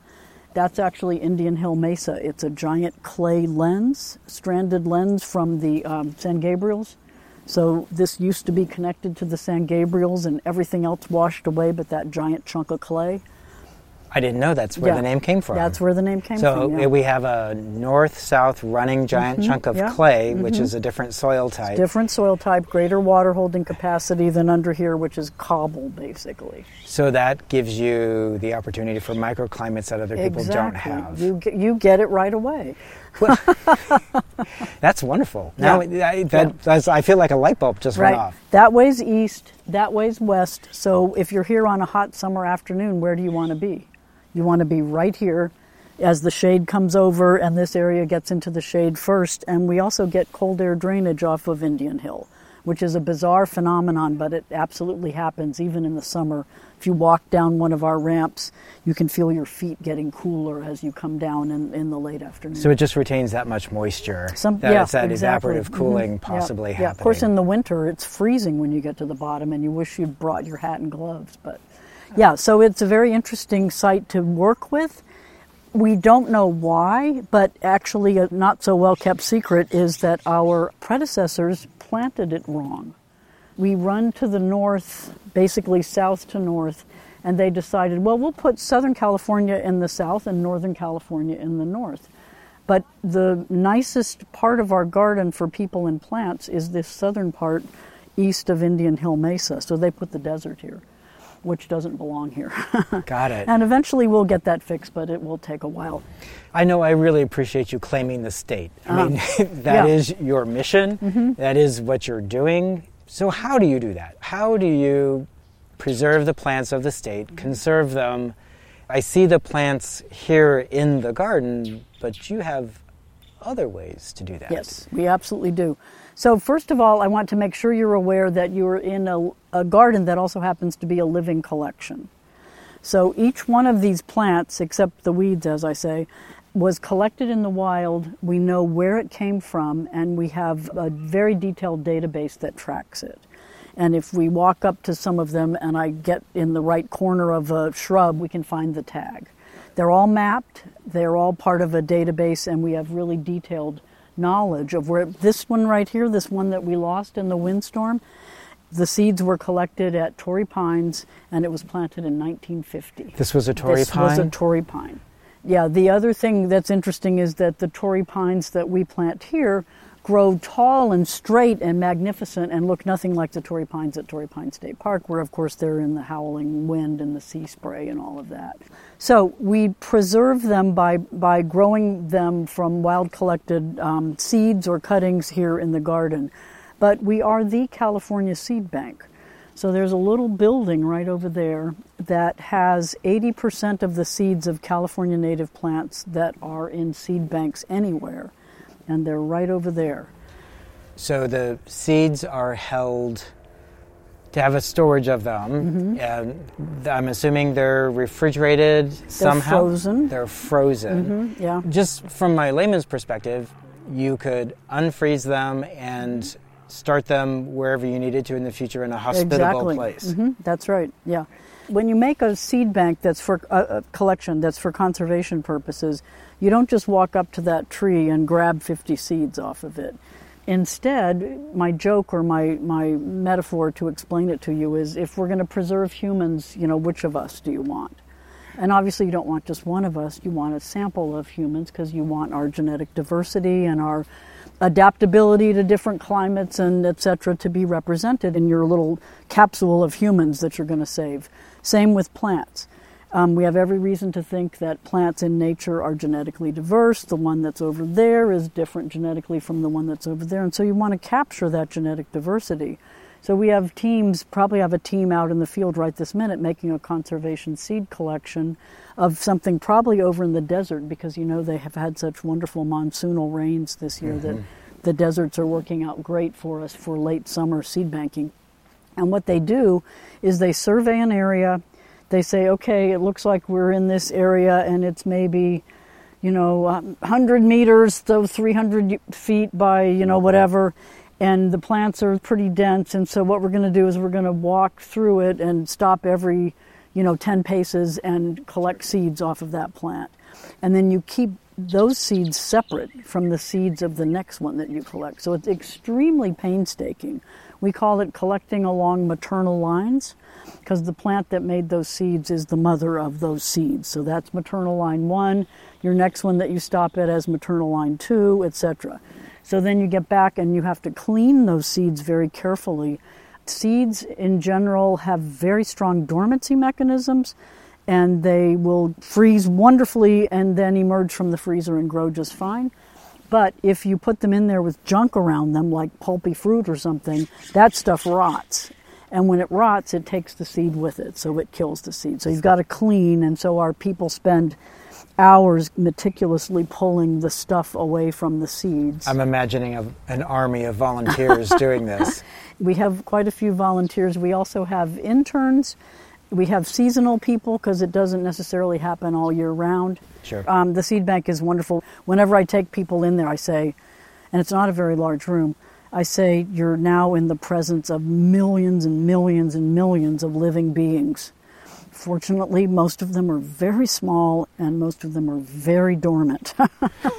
That's 0.54 0.78
actually 0.78 1.18
Indian 1.18 1.56
Hill 1.56 1.76
Mesa. 1.76 2.18
It's 2.22 2.42
a 2.42 2.50
giant 2.50 3.02
clay 3.02 3.46
lens, 3.46 4.18
stranded 4.26 4.86
lens 4.86 5.22
from 5.24 5.60
the 5.60 5.84
um, 5.84 6.14
San 6.16 6.40
Gabriels. 6.40 6.96
So 7.46 7.86
this 7.92 8.18
used 8.18 8.46
to 8.46 8.52
be 8.52 8.66
connected 8.66 9.16
to 9.18 9.24
the 9.24 9.36
San 9.36 9.66
Gabriels 9.66 10.26
and 10.26 10.40
everything 10.44 10.84
else 10.84 11.08
washed 11.08 11.46
away 11.46 11.72
but 11.72 11.90
that 11.90 12.10
giant 12.10 12.44
chunk 12.44 12.70
of 12.70 12.80
clay. 12.80 13.20
I 14.12 14.20
didn't 14.20 14.40
know 14.40 14.54
that's 14.54 14.78
where 14.78 14.92
Yeah. 14.92 14.96
the 14.96 15.02
name 15.02 15.20
came 15.20 15.40
from. 15.40 15.56
That's 15.56 15.80
where 15.80 15.92
the 15.92 16.02
name 16.02 16.20
came 16.20 16.38
so 16.38 16.68
from. 16.68 16.78
yeah. 16.78 16.84
Eh, 16.84 16.86
we 16.86 17.02
have 17.02 17.24
a 17.24 17.54
north-south 17.54 18.62
running 18.64 19.00
mm-hmm. 19.00 19.06
giant 19.06 19.44
chunk 19.44 19.66
of 19.66 19.76
yeah. 19.76 19.90
clay, 19.92 20.34
which 20.34 20.54
mm-hmm. 20.54 20.62
is 20.62 20.74
a 20.74 20.80
different 20.80 21.12
soil 21.14 21.50
type. 21.50 21.76
Different 21.76 22.10
soil 22.10 22.36
type, 22.36 22.66
greater 22.66 23.00
water 23.00 23.32
holding 23.32 23.64
capacity 23.64 24.30
than 24.30 24.48
under 24.48 24.72
here, 24.72 24.96
which 24.96 25.18
is 25.18 25.30
cobble 25.38 25.90
basically. 25.90 26.64
So 26.84 27.10
that 27.10 27.48
gives 27.48 27.78
you 27.78 28.38
the 28.38 28.54
opportunity 28.54 29.00
for 29.00 29.14
microclimates 29.14 29.90
that 29.90 30.00
other 30.00 30.16
people 30.16 30.44
don't 30.44 30.74
have. 30.74 31.20
You 31.20 31.34
get, 31.34 31.54
you 31.54 31.74
get 31.74 32.00
it 32.00 32.06
right 32.06 32.32
away. 32.32 32.74
That's 34.80 35.02
wonderful. 35.02 35.54
Now 35.56 35.80
I, 35.80 36.22
that, 36.24 36.62
that's, 36.62 36.88
I 36.88 37.00
feel 37.00 37.16
like 37.16 37.30
a 37.30 37.36
light 37.36 37.58
bulb 37.58 37.80
just 37.80 37.98
Right. 37.98 38.10
went 38.10 38.20
off. 38.20 38.40
That 38.50 38.72
way's 38.72 39.02
east, 39.02 39.52
that 39.68 39.92
way's 39.92 40.20
west. 40.20 40.68
So 40.70 41.14
if 41.14 41.32
you're 41.32 41.42
here 41.42 41.66
on 41.66 41.80
a 41.80 41.86
hot 41.86 42.14
summer 42.14 42.44
afternoon, 42.44 43.00
where 43.00 43.16
do 43.16 43.22
you 43.22 43.30
want 43.30 43.50
to 43.50 43.54
be? 43.54 43.86
You 44.36 44.44
want 44.44 44.58
to 44.58 44.66
be 44.66 44.82
right 44.82 45.16
here 45.16 45.50
as 45.98 46.20
the 46.20 46.30
shade 46.30 46.66
comes 46.66 46.94
over 46.94 47.36
and 47.38 47.56
this 47.56 47.74
area 47.74 48.04
gets 48.04 48.30
into 48.30 48.50
the 48.50 48.60
shade 48.60 48.98
first. 48.98 49.44
And 49.48 49.66
we 49.66 49.80
also 49.80 50.06
get 50.06 50.30
cold 50.30 50.60
air 50.60 50.74
drainage 50.74 51.24
off 51.24 51.48
of 51.48 51.62
Indian 51.62 52.00
Hill, 52.00 52.28
which 52.62 52.82
is 52.82 52.94
a 52.94 53.00
bizarre 53.00 53.46
phenomenon, 53.46 54.16
but 54.16 54.34
it 54.34 54.44
absolutely 54.52 55.12
happens 55.12 55.58
even 55.58 55.86
in 55.86 55.94
the 55.94 56.02
summer. 56.02 56.44
If 56.78 56.84
you 56.86 56.92
walk 56.92 57.30
down 57.30 57.56
one 57.58 57.72
of 57.72 57.82
our 57.82 57.98
ramps, 57.98 58.52
you 58.84 58.92
can 58.92 59.08
feel 59.08 59.32
your 59.32 59.46
feet 59.46 59.82
getting 59.82 60.10
cooler 60.12 60.62
as 60.62 60.84
you 60.84 60.92
come 60.92 61.18
down 61.18 61.50
in, 61.50 61.72
in 61.72 61.88
the 61.88 61.98
late 61.98 62.20
afternoon. 62.20 62.56
So 62.56 62.68
it 62.68 62.74
just 62.74 62.94
retains 62.94 63.30
that 63.32 63.46
much 63.46 63.72
moisture. 63.72 64.28
Some, 64.34 64.58
that 64.58 64.74
yeah, 64.74 64.82
it's 64.82 64.92
that 64.92 65.10
exactly. 65.10 65.54
evaporative 65.54 65.72
cooling 65.72 66.18
Mhm. 66.18 66.20
Possibly 66.20 66.72
yeah. 66.72 66.76
happening. 66.76 66.90
Of 67.00 67.02
course, 67.02 67.22
in 67.22 67.36
the 67.36 67.42
winter, 67.42 67.88
it's 67.88 68.04
freezing 68.04 68.58
when 68.58 68.70
you 68.70 68.82
get 68.82 68.98
to 68.98 69.06
the 69.06 69.14
bottom, 69.14 69.54
and 69.54 69.64
you 69.64 69.70
wish 69.70 69.98
you'd 69.98 70.18
brought 70.18 70.44
your 70.44 70.58
hat 70.58 70.80
and 70.80 70.92
gloves. 70.92 71.38
But 71.42 71.58
yeah, 72.16 72.34
so 72.34 72.60
it's 72.60 72.82
a 72.82 72.86
very 72.86 73.12
interesting 73.12 73.70
site 73.70 74.08
to 74.10 74.20
work 74.20 74.70
with. 74.70 75.02
We 75.72 75.96
don't 75.96 76.30
know 76.30 76.46
why, 76.46 77.22
but 77.30 77.52
actually, 77.62 78.18
a 78.18 78.28
not 78.30 78.62
so 78.62 78.76
well 78.76 78.96
kept 78.96 79.22
secret 79.22 79.74
is 79.74 79.98
that 79.98 80.20
our 80.26 80.72
predecessors 80.80 81.66
planted 81.78 82.32
it 82.32 82.44
wrong. 82.46 82.94
We 83.56 83.74
run 83.74 84.12
to 84.12 84.28
the 84.28 84.38
north, 84.38 85.18
basically 85.34 85.82
south 85.82 86.28
to 86.28 86.38
north, 86.38 86.84
and 87.24 87.38
they 87.38 87.50
decided, 87.50 87.98
well, 87.98 88.16
we'll 88.16 88.32
put 88.32 88.58
Southern 88.58 88.94
California 88.94 89.56
in 89.56 89.80
the 89.80 89.88
south 89.88 90.26
and 90.26 90.42
Northern 90.42 90.74
California 90.74 91.36
in 91.36 91.58
the 91.58 91.64
north. 91.64 92.08
But 92.66 92.84
the 93.02 93.44
nicest 93.48 94.30
part 94.32 94.60
of 94.60 94.72
our 94.72 94.84
garden 94.84 95.32
for 95.32 95.48
people 95.48 95.86
and 95.86 96.00
plants 96.00 96.48
is 96.48 96.70
this 96.70 96.88
southern 96.88 97.32
part 97.32 97.64
east 98.16 98.50
of 98.50 98.62
Indian 98.62 98.96
Hill 98.96 99.16
Mesa. 99.16 99.60
So 99.60 99.76
they 99.76 99.90
put 99.90 100.12
the 100.12 100.18
desert 100.18 100.60
here, 100.60 100.82
which 101.46 101.68
doesn't 101.68 101.96
belong 101.96 102.32
here. 102.32 102.52
Got 103.06 103.30
it. 103.30 103.48
and 103.48 103.62
eventually 103.62 104.06
we'll 104.06 104.24
get 104.24 104.44
that 104.44 104.62
fixed, 104.62 104.92
but 104.92 105.08
it 105.08 105.22
will 105.22 105.38
take 105.38 105.62
a 105.62 105.68
while. 105.68 106.02
I 106.52 106.64
know 106.64 106.82
I 106.82 106.90
really 106.90 107.22
appreciate 107.22 107.72
you 107.72 107.78
claiming 107.78 108.22
the 108.22 108.30
state. 108.30 108.72
I 108.84 108.90
uh-huh. 108.90 109.08
mean, 109.08 109.62
that 109.62 109.86
yeah. 109.86 109.94
is 109.94 110.14
your 110.20 110.44
mission. 110.44 110.98
Mm-hmm. 110.98 111.32
That 111.34 111.56
is 111.56 111.80
what 111.80 112.08
you're 112.08 112.20
doing. 112.20 112.86
So, 113.06 113.30
how 113.30 113.58
do 113.58 113.66
you 113.66 113.78
do 113.78 113.94
that? 113.94 114.16
How 114.18 114.56
do 114.56 114.66
you 114.66 115.28
preserve 115.78 116.26
the 116.26 116.34
plants 116.34 116.72
of 116.72 116.82
the 116.82 116.90
state, 116.90 117.36
conserve 117.36 117.92
them? 117.92 118.34
I 118.88 119.00
see 119.00 119.26
the 119.26 119.38
plants 119.38 120.02
here 120.10 120.66
in 120.70 121.00
the 121.00 121.12
garden, 121.12 121.84
but 122.00 122.28
you 122.30 122.40
have 122.40 122.80
other 123.46 123.68
ways 123.68 124.12
to 124.14 124.24
do 124.24 124.38
that. 124.38 124.50
Yes, 124.50 124.88
we 124.92 125.06
absolutely 125.06 125.52
do. 125.52 125.76
So, 126.14 126.38
first 126.38 126.70
of 126.70 126.80
all, 126.80 127.02
I 127.02 127.06
want 127.06 127.28
to 127.30 127.36
make 127.36 127.54
sure 127.54 127.72
you're 127.72 127.94
aware 127.94 128.30
that 128.30 128.50
you're 128.50 128.76
in 128.76 129.06
a, 129.06 129.30
a 129.52 129.64
garden 129.64 130.04
that 130.06 130.18
also 130.18 130.40
happens 130.40 130.76
to 130.76 130.86
be 130.86 130.98
a 130.98 131.06
living 131.06 131.42
collection. 131.42 132.08
So, 132.82 133.14
each 133.16 133.48
one 133.48 133.66
of 133.66 133.80
these 133.80 134.02
plants, 134.02 134.60
except 134.60 135.04
the 135.04 135.12
weeds, 135.12 135.46
as 135.46 135.64
I 135.64 135.72
say, 135.72 136.06
was 136.54 136.78
collected 136.78 137.28
in 137.28 137.42
the 137.42 137.50
wild. 137.50 138.10
We 138.22 138.38
know 138.38 138.62
where 138.62 138.98
it 138.98 139.10
came 139.10 139.40
from, 139.40 139.88
and 139.92 140.16
we 140.16 140.28
have 140.28 140.70
a 140.74 140.90
very 140.90 141.34
detailed 141.34 141.84
database 141.84 142.38
that 142.38 142.56
tracks 142.56 143.02
it. 143.02 143.20
And 143.76 143.94
if 143.94 144.14
we 144.14 144.30
walk 144.30 144.64
up 144.64 144.82
to 144.84 144.94
some 144.94 145.18
of 145.18 145.32
them 145.32 145.56
and 145.60 145.76
I 145.76 145.90
get 145.90 146.22
in 146.34 146.54
the 146.54 146.62
right 146.62 146.88
corner 146.88 147.30
of 147.30 147.50
a 147.50 147.72
shrub, 147.74 148.18
we 148.18 148.28
can 148.28 148.42
find 148.42 148.74
the 148.74 148.82
tag. 148.82 149.28
They're 149.76 149.90
all 149.90 150.06
mapped, 150.06 150.64
they're 150.84 151.16
all 151.16 151.32
part 151.32 151.60
of 151.60 151.74
a 151.74 151.82
database, 151.82 152.46
and 152.46 152.62
we 152.62 152.72
have 152.72 152.90
really 152.90 153.16
detailed 153.16 153.80
knowledge 154.16 154.74
of 154.74 154.88
where 154.88 155.04
this 155.04 155.48
one 155.48 155.66
right 155.66 155.88
here, 155.88 156.08
this 156.08 156.30
one 156.30 156.50
that 156.50 156.64
we 156.64 156.76
lost 156.76 157.18
in 157.18 157.28
the 157.28 157.36
windstorm, 157.36 158.00
the 158.72 158.86
seeds 158.86 159.22
were 159.22 159.38
collected 159.38 159.94
at 159.94 160.16
Torrey 160.18 160.44
Pines 160.44 161.06
and 161.30 161.44
it 161.44 161.52
was 161.52 161.62
planted 161.62 162.04
in 162.04 162.18
1950. 162.18 163.14
This 163.16 163.34
was 163.34 163.48
a 163.48 163.54
Torrey 163.54 163.76
this 163.76 163.90
pine. 163.90 164.02
was 164.02 164.18
a 164.18 164.28
Torrey 164.28 164.62
pine. 164.62 165.00
Yeah, 165.44 165.68
the 165.68 165.90
other 165.90 166.12
thing 166.12 166.48
that's 166.48 166.70
interesting 166.70 167.18
is 167.18 167.36
that 167.36 167.58
the 167.58 167.68
Torrey 167.68 168.04
pines 168.04 168.50
that 168.50 168.68
we 168.68 168.82
plant 168.82 169.24
here 169.24 169.64
grow 170.06 170.38
tall 170.40 170.92
and 170.92 171.08
straight 171.08 171.60
and 171.60 171.80
magnificent 171.80 172.52
and 172.52 172.68
look 172.68 172.86
nothing 172.86 173.12
like 173.12 173.32
the 173.32 173.40
Torrey 173.40 173.66
pines 173.66 173.98
at 173.98 174.06
Torrey 174.06 174.28
Pine 174.28 174.52
State 174.52 174.78
Park, 174.78 175.08
where 175.08 175.18
of 175.18 175.32
course 175.32 175.56
they're 175.56 175.80
in 175.80 175.96
the 175.96 176.02
howling 176.02 176.68
wind 176.68 177.00
and 177.00 177.16
the 177.16 177.20
sea 177.20 177.44
spray 177.44 177.88
and 177.88 177.98
all 177.98 178.20
of 178.20 178.28
that. 178.28 178.56
So 178.98 179.34
we 179.40 179.70
preserve 179.80 180.42
them 180.42 180.74
by, 180.74 180.98
by 180.98 181.42
growing 181.42 182.06
them 182.06 182.46
from 182.46 182.84
wild 182.84 183.10
collected 183.10 183.80
um, 183.80 184.16
seeds 184.16 184.68
or 184.68 184.78
cuttings 184.78 185.30
here 185.30 185.58
in 185.58 185.72
the 185.72 185.80
garden. 185.80 186.30
But 186.78 187.02
we 187.02 187.20
are 187.20 187.42
the 187.42 187.66
California 187.66 188.36
Seed 188.36 188.70
Bank. 188.70 189.04
So 189.56 189.72
there's 189.72 189.90
a 189.90 189.96
little 189.96 190.28
building 190.28 190.84
right 190.84 191.08
over 191.08 191.28
there 191.28 191.74
that 191.98 192.38
has 192.38 192.94
80% 193.02 193.82
of 193.82 193.96
the 193.96 194.04
seeds 194.04 194.46
of 194.46 194.62
California 194.62 195.16
native 195.16 195.52
plants 195.52 196.04
that 196.06 196.36
are 196.40 196.68
in 196.68 196.94
seed 196.94 197.28
banks 197.28 197.64
anywhere. 197.68 198.30
And 198.88 199.06
they're 199.06 199.20
right 199.20 199.50
over 199.50 199.70
there. 199.70 200.08
So 200.96 201.26
the 201.26 201.58
seeds 201.66 202.24
are 202.24 202.54
held 202.54 203.24
to 204.32 204.42
have 204.42 204.54
a 204.54 204.60
storage 204.60 205.08
of 205.08 205.24
them. 205.24 205.50
Mm-hmm. 205.50 206.00
And 206.00 206.88
I'm 206.88 207.08
assuming 207.08 207.54
they're 207.54 207.90
refrigerated 207.90 208.92
somehow. 209.10 209.60
frozen. 209.60 210.08
They're 210.08 210.26
frozen. 210.26 211.34
Mm, 211.36 211.40
Yeah. 211.40 211.62
Just 211.68 212.06
from 212.10 212.34
my 212.34 212.50
layman's 212.50 212.84
perspective, 212.84 213.52
you 213.90 214.16
could 214.16 214.56
unfreeze 214.70 215.24
them 215.24 215.64
and 215.76 216.36
start 216.68 217.06
them 217.06 217.54
wherever 217.54 217.86
you 217.86 217.98
needed 217.98 218.26
to 218.26 218.36
in 218.36 218.44
the 218.44 218.50
future 218.52 218.84
in 218.84 218.92
a 218.92 218.98
hospitable 218.98 219.70
exactly. 219.70 219.74
place. 219.74 220.12
hmm 220.12 220.30
That's 220.42 220.68
right. 220.68 220.92
Yeah. 221.04 221.24
When 221.68 221.88
you 221.88 221.94
make 221.94 222.22
a 222.22 222.36
seed 222.36 222.72
bank 222.72 223.00
that's 223.00 223.20
for 223.20 223.40
a, 223.50 223.78
a 223.78 223.82
collection 223.92 224.40
that's 224.40 224.58
for 224.58 224.70
conservation 224.72 225.42
purposes, 225.42 226.02
you 226.40 226.50
don't 226.50 226.68
just 226.68 226.86
walk 226.86 227.16
up 227.16 227.32
to 227.32 227.40
that 227.42 227.70
tree 227.70 228.08
and 228.08 228.28
grab 228.28 228.62
50 228.62 228.96
seeds 228.96 229.38
off 229.38 229.64
of 229.64 229.78
it. 229.78 229.96
Instead, 230.46 231.54
my 231.54 231.72
joke 231.72 232.14
or 232.14 232.22
my, 232.22 232.56
my 232.60 232.90
metaphor 232.90 233.72
to 233.72 233.88
explain 233.88 234.28
it 234.30 234.40
to 234.42 234.52
you 234.52 234.76
is 234.76 234.96
if 234.96 235.18
we're 235.18 235.26
going 235.26 235.40
to 235.40 235.44
preserve 235.44 235.92
humans, 235.92 236.56
you 236.56 236.66
know, 236.66 236.76
which 236.76 237.02
of 237.02 237.16
us 237.16 237.40
do 237.40 237.50
you 237.50 237.62
want? 237.62 237.98
And 238.58 238.72
obviously, 238.72 239.06
you 239.06 239.12
don't 239.12 239.26
want 239.26 239.44
just 239.44 239.66
one 239.66 239.84
of 239.84 239.98
us. 239.98 240.20
You 240.22 240.30
want 240.30 240.54
a 240.54 240.60
sample 240.60 241.16
of 241.16 241.28
humans 241.28 241.70
because 241.70 241.92
you 241.92 242.04
want 242.04 242.32
our 242.32 242.48
genetic 242.48 242.94
diversity 242.94 243.64
and 243.66 243.80
our 243.80 244.06
adaptability 244.60 245.52
to 245.52 245.62
different 245.62 246.00
climates 246.00 246.58
and 246.58 246.86
et 246.86 247.00
cetera 247.00 247.36
to 247.36 247.50
be 247.50 247.64
represented 247.64 248.34
in 248.34 248.48
your 248.48 248.64
little 248.64 248.98
capsule 249.28 249.84
of 249.84 249.94
humans 249.94 250.40
that 250.40 250.56
you're 250.56 250.66
going 250.66 250.80
to 250.80 250.86
save. 250.86 251.28
Same 251.60 251.92
with 251.92 252.12
plants. 252.14 252.66
Um, 253.16 253.34
we 253.34 253.44
have 253.44 253.56
every 253.56 253.78
reason 253.78 254.12
to 254.12 254.22
think 254.22 254.58
that 254.58 254.84
plants 254.84 255.22
in 255.22 255.38
nature 255.38 255.82
are 255.82 255.94
genetically 255.94 256.52
diverse. 256.52 257.00
The 257.00 257.16
one 257.16 257.40
that's 257.40 257.62
over 257.62 257.86
there 257.86 258.30
is 258.30 258.50
different 258.50 258.92
genetically 258.92 259.40
from 259.40 259.62
the 259.62 259.70
one 259.70 259.86
that's 259.86 260.06
over 260.06 260.22
there. 260.22 260.42
And 260.44 260.54
so 260.54 260.62
you 260.62 260.74
want 260.74 260.92
to 260.92 260.98
capture 260.98 261.48
that 261.48 261.70
genetic 261.70 262.12
diversity. 262.12 262.78
So 263.22 263.34
we 263.34 263.48
have 263.48 263.74
teams, 263.74 264.24
probably 264.24 264.58
have 264.58 264.74
a 264.74 264.78
team 264.78 265.12
out 265.12 265.30
in 265.30 265.38
the 265.38 265.46
field 265.46 265.78
right 265.78 265.96
this 265.96 266.14
minute 266.14 266.40
making 266.40 266.70
a 266.70 266.78
conservation 266.78 267.56
seed 267.56 267.88
collection 267.88 268.58
of 268.98 269.16
something 269.16 269.58
probably 269.58 270.02
over 270.02 270.22
in 270.22 270.34
the 270.34 270.42
desert 270.42 270.86
because 270.86 271.16
you 271.16 271.24
know 271.24 271.42
they 271.42 271.56
have 271.56 271.74
had 271.74 271.98
such 271.98 272.22
wonderful 272.22 272.66
monsoonal 272.66 273.32
rains 273.32 273.76
this 273.76 274.02
year 274.02 274.18
that 274.18 274.42
the 274.82 274.92
deserts 274.92 275.38
are 275.38 275.46
working 275.46 275.82
out 275.82 276.02
great 276.02 276.36
for 276.36 276.60
us 276.60 276.74
for 276.74 276.98
late 276.98 277.28
summer 277.28 277.62
seed 277.62 277.90
banking. 277.90 278.30
And 278.94 279.10
what 279.10 279.24
they 279.24 279.40
do 279.40 279.82
is 280.20 280.38
they 280.38 280.52
survey 280.52 281.00
an 281.00 281.12
area. 281.12 281.62
They 282.08 282.22
say, 282.22 282.48
okay, 282.48 282.92
it 282.92 283.00
looks 283.00 283.24
like 283.24 283.48
we're 283.48 283.72
in 283.72 283.88
this 283.88 284.10
area 284.10 284.64
and 284.64 284.84
it's 284.84 285.04
maybe, 285.04 285.64
you 286.22 286.30
know, 286.30 286.68
um, 286.68 286.96
100 287.00 287.42
meters, 287.42 288.02
so 288.06 288.26
300 288.26 289.00
feet 289.10 289.50
by, 289.56 289.84
you 289.84 290.06
know, 290.06 290.18
whatever. 290.18 290.74
And 291.18 291.50
the 291.50 291.58
plants 291.58 292.02
are 292.02 292.18
pretty 292.18 292.48
dense. 292.48 292.94
And 292.94 293.08
so 293.08 293.24
what 293.24 293.40
we're 293.40 293.48
going 293.48 293.62
to 293.62 293.70
do 293.70 293.88
is 293.88 293.98
we're 293.98 294.08
going 294.08 294.24
to 294.24 294.32
walk 294.32 294.80
through 294.80 295.20
it 295.20 295.40
and 295.40 295.68
stop 295.68 296.06
every, 296.06 296.54
you 296.94 297.02
know, 297.02 297.16
10 297.16 297.42
paces 297.42 297.98
and 297.98 298.46
collect 298.46 298.84
seeds 298.84 299.20
off 299.20 299.42
of 299.42 299.50
that 299.52 299.74
plant. 299.74 300.10
And 300.62 300.74
then 300.74 300.90
you 300.90 301.02
keep 301.06 301.30
those 301.58 301.98
seeds 301.98 302.38
separate 302.38 302.90
from 303.04 303.30
the 303.30 303.38
seeds 303.38 303.82
of 303.82 303.96
the 303.96 304.04
next 304.04 304.40
one 304.40 304.58
that 304.58 304.68
you 304.68 304.82
collect. 304.82 305.22
So 305.22 305.32
it's 305.32 305.48
extremely 305.48 306.32
painstaking. 306.32 307.22
We 307.60 307.72
call 307.72 308.00
it 308.00 308.12
collecting 308.12 308.64
along 308.64 309.08
maternal 309.08 309.58
lines 309.58 310.14
because 310.60 310.82
the 310.82 310.92
plant 310.92 311.30
that 311.30 311.42
made 311.42 311.68
those 311.68 311.88
seeds 311.88 312.30
is 312.30 312.46
the 312.46 312.56
mother 312.56 312.98
of 312.98 313.20
those 313.20 313.42
seeds. 313.44 313.88
So 313.88 314.02
that's 314.02 314.34
maternal 314.34 314.76
line 314.76 315.08
one. 315.08 315.46
Your 315.82 315.94
next 315.94 316.24
one 316.24 316.38
that 316.38 316.50
you 316.50 316.58
stop 316.58 316.98
at 316.98 317.08
as 317.08 317.28
maternal 317.28 317.70
line 317.70 317.98
two, 317.98 318.42
etc. 318.44 319.00
So 319.42 319.60
then 319.60 319.80
you 319.80 319.86
get 319.86 320.08
back 320.08 320.38
and 320.38 320.54
you 320.54 320.62
have 320.62 320.82
to 320.82 320.90
clean 320.90 321.46
those 321.46 321.66
seeds 321.66 322.00
very 322.00 322.28
carefully. 322.28 323.00
Seeds 323.46 324.02
in 324.02 324.40
general 324.40 324.98
have 324.98 325.20
very 325.20 325.62
strong 325.62 326.04
dormancy 326.04 326.56
mechanisms 326.56 327.36
and 327.86 328.22
they 328.22 328.56
will 328.56 328.94
freeze 329.00 329.46
wonderfully 329.46 330.28
and 330.32 330.56
then 330.56 330.76
emerge 330.76 331.14
from 331.14 331.30
the 331.30 331.36
freezer 331.36 331.78
and 331.78 331.88
grow 331.88 332.10
just 332.10 332.34
fine. 332.34 332.72
But 333.30 333.54
if 333.62 333.86
you 333.86 333.98
put 333.98 334.20
them 334.20 334.32
in 334.32 334.46
there 334.46 334.62
with 334.62 334.82
junk 334.84 335.16
around 335.16 335.52
them, 335.52 335.70
like 335.70 335.98
pulpy 336.00 336.34
fruit 336.34 336.68
or 336.68 336.76
something, 336.76 337.28
that 337.52 337.74
stuff 337.74 338.06
rots. 338.06 338.70
And 339.10 339.28
when 339.28 339.40
it 339.40 339.50
rots, 339.50 339.94
it 339.94 340.04
takes 340.04 340.34
the 340.34 340.44
seed 340.44 340.74
with 340.74 340.98
it, 340.98 341.16
so 341.16 341.38
it 341.38 341.52
kills 341.52 341.82
the 341.82 341.92
seed. 341.92 342.20
So 342.20 342.28
you've 342.30 342.42
got 342.42 342.56
to 342.56 342.64
clean, 342.64 343.22
and 343.22 343.38
so 343.38 343.58
our 343.58 343.72
people 343.72 344.08
spend 344.08 344.56
hours 345.18 345.70
meticulously 345.76 346.66
pulling 346.68 347.20
the 347.20 347.30
stuff 347.30 347.74
away 347.74 348.10
from 348.10 348.40
the 348.40 348.46
seeds. 348.46 349.06
I'm 349.06 349.20
imagining 349.20 349.76
a, 349.76 349.86
an 350.08 350.22
army 350.22 350.64
of 350.64 350.74
volunteers 350.76 351.50
doing 351.50 351.86
this. 351.86 352.22
We 352.58 352.72
have 352.76 353.04
quite 353.04 353.28
a 353.28 353.30
few 353.30 353.52
volunteers. 353.52 354.16
We 354.16 354.32
also 354.32 354.64
have 354.64 354.98
interns 354.98 355.76
we 356.36 356.46
have 356.46 356.66
seasonal 356.66 357.18
people 357.18 357.58
because 357.58 357.82
it 357.82 357.92
doesn't 357.92 358.22
necessarily 358.22 358.78
happen 358.78 359.14
all 359.14 359.32
year 359.32 359.50
round. 359.50 360.00
Sure. 360.22 360.48
Um, 360.48 360.74
the 360.74 360.82
seed 360.82 361.06
bank 361.06 361.28
is 361.28 361.40
wonderful. 361.42 361.84
Whenever 362.04 362.36
I 362.36 362.44
take 362.44 362.72
people 362.72 363.04
in 363.04 363.16
there, 363.16 363.28
I 363.28 363.36
say, 363.36 363.74
and 364.32 364.40
it's 364.40 364.50
not 364.50 364.68
a 364.68 364.72
very 364.72 364.96
large 364.96 365.26
room, 365.26 365.54
I 365.92 366.02
say, 366.02 366.46
you're 366.52 366.76
now 366.76 367.14
in 367.14 367.28
the 367.28 367.36
presence 367.36 367.90
of 367.90 368.02
millions 368.02 368.84
and 368.84 369.06
millions 369.06 369.54
and 369.54 369.74
millions 369.74 370.22
of 370.22 370.34
living 370.34 370.72
beings. 370.72 371.32
Fortunately, 372.06 372.68
most 372.68 373.02
of 373.02 373.14
them 373.14 373.32
are 373.32 373.40
very 373.40 373.88
small 373.88 374.46
and 374.60 374.78
most 374.78 375.02
of 375.02 375.12
them 375.12 375.28
are 375.28 375.40
very 375.40 375.96
dormant. 375.96 376.54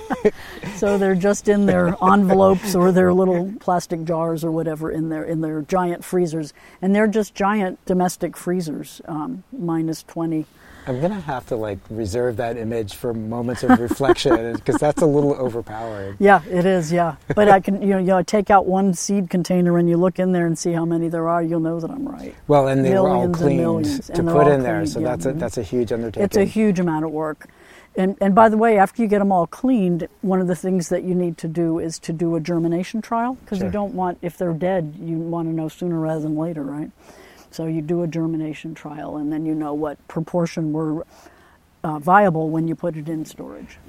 so 0.77 0.97
they're 0.97 1.13
just 1.13 1.49
in 1.49 1.65
their 1.65 1.93
envelopes 2.01 2.73
or 2.73 2.93
their 2.93 3.13
little 3.13 3.51
plastic 3.59 4.05
jars 4.05 4.45
or 4.45 4.51
whatever 4.51 4.89
in 4.89 5.09
their 5.09 5.25
in 5.25 5.41
their 5.41 5.61
giant 5.63 6.05
freezers, 6.05 6.53
and 6.81 6.95
they're 6.95 7.05
just 7.05 7.35
giant 7.35 7.85
domestic 7.85 8.37
freezers, 8.37 9.01
um, 9.09 9.43
minus 9.51 10.03
twenty 10.03 10.45
I'm 10.87 11.01
gonna 11.01 11.19
have 11.19 11.45
to 11.47 11.55
like 11.55 11.79
reserve 11.89 12.37
that 12.37 12.57
image 12.57 12.95
for 12.95 13.13
moments 13.13 13.63
of 13.63 13.77
reflection 13.79 14.53
because 14.55 14.77
that's 14.77 15.01
a 15.01 15.05
little 15.05 15.33
overpowering. 15.33 16.15
Yeah, 16.19 16.41
it 16.49 16.65
is. 16.65 16.91
Yeah, 16.91 17.17
but 17.35 17.49
I 17.49 17.59
can 17.59 17.81
you 17.81 17.89
know 17.89 17.97
you 17.97 18.07
know 18.07 18.23
take 18.23 18.49
out 18.49 18.65
one 18.65 18.93
seed 18.93 19.29
container 19.29 19.77
and 19.77 19.89
you 19.89 19.97
look 19.97 20.17
in 20.17 20.31
there 20.31 20.45
and 20.45 20.57
see 20.57 20.71
how 20.71 20.85
many 20.85 21.09
there 21.09 21.27
are. 21.27 21.43
You'll 21.43 21.59
know 21.59 21.79
that 21.79 21.91
I'm 21.91 22.07
right. 22.07 22.33
Well, 22.47 22.67
and 22.67 22.85
they 22.85 22.91
millions 22.91 23.39
were 23.39 23.47
all 23.47 23.47
cleaned 23.49 24.03
to 24.03 24.23
put 24.23 24.47
in 24.47 24.63
there, 24.63 24.85
so 24.85 24.99
yeah. 24.99 25.09
that's 25.09 25.25
a 25.25 25.33
that's 25.33 25.57
a 25.57 25.63
huge 25.63 25.91
undertaking. 25.91 26.23
It's 26.23 26.37
a 26.37 26.45
huge 26.45 26.79
amount 26.79 27.05
of 27.05 27.11
work. 27.11 27.49
And, 27.97 28.15
and 28.21 28.35
by 28.35 28.47
the 28.47 28.57
way, 28.57 28.77
after 28.77 29.01
you 29.01 29.07
get 29.07 29.19
them 29.19 29.31
all 29.31 29.47
cleaned, 29.47 30.07
one 30.21 30.39
of 30.39 30.45
the 30.45 30.55
things 30.55 30.89
that 30.89 31.03
you 31.03 31.15
need 31.15 31.35
to 31.39 31.47
do 31.47 31.79
is 31.79 31.97
to 31.99 32.13
do 32.13 32.35
a 32.35 32.39
germination 32.39 33.01
trial 33.01 33.33
because 33.43 33.57
Sure. 33.57 33.67
you 33.67 33.71
don't 33.73 33.95
want, 33.95 34.19
if 34.21 34.37
they're 34.37 34.53
dead, 34.53 34.93
you 35.01 35.17
want 35.17 35.49
to 35.49 35.53
know 35.53 35.67
sooner 35.67 35.99
rather 35.99 36.21
than 36.21 36.37
later, 36.37 36.61
right? 36.61 36.91
So 37.57 37.65
you 37.65 37.81
do 37.81 38.03
a 38.03 38.07
germination 38.07 38.75
trial 38.75 39.17
and 39.17 39.33
then 39.33 39.43
you 39.43 39.55
know 39.55 39.73
what 39.73 39.97
proportion 40.07 40.73
were 40.73 41.07
uh, 41.83 41.97
viable 41.97 42.51
when 42.51 42.67
you 42.67 42.75
put 42.75 42.95
it 42.95 43.09
in 43.09 43.25
storage. 43.25 43.79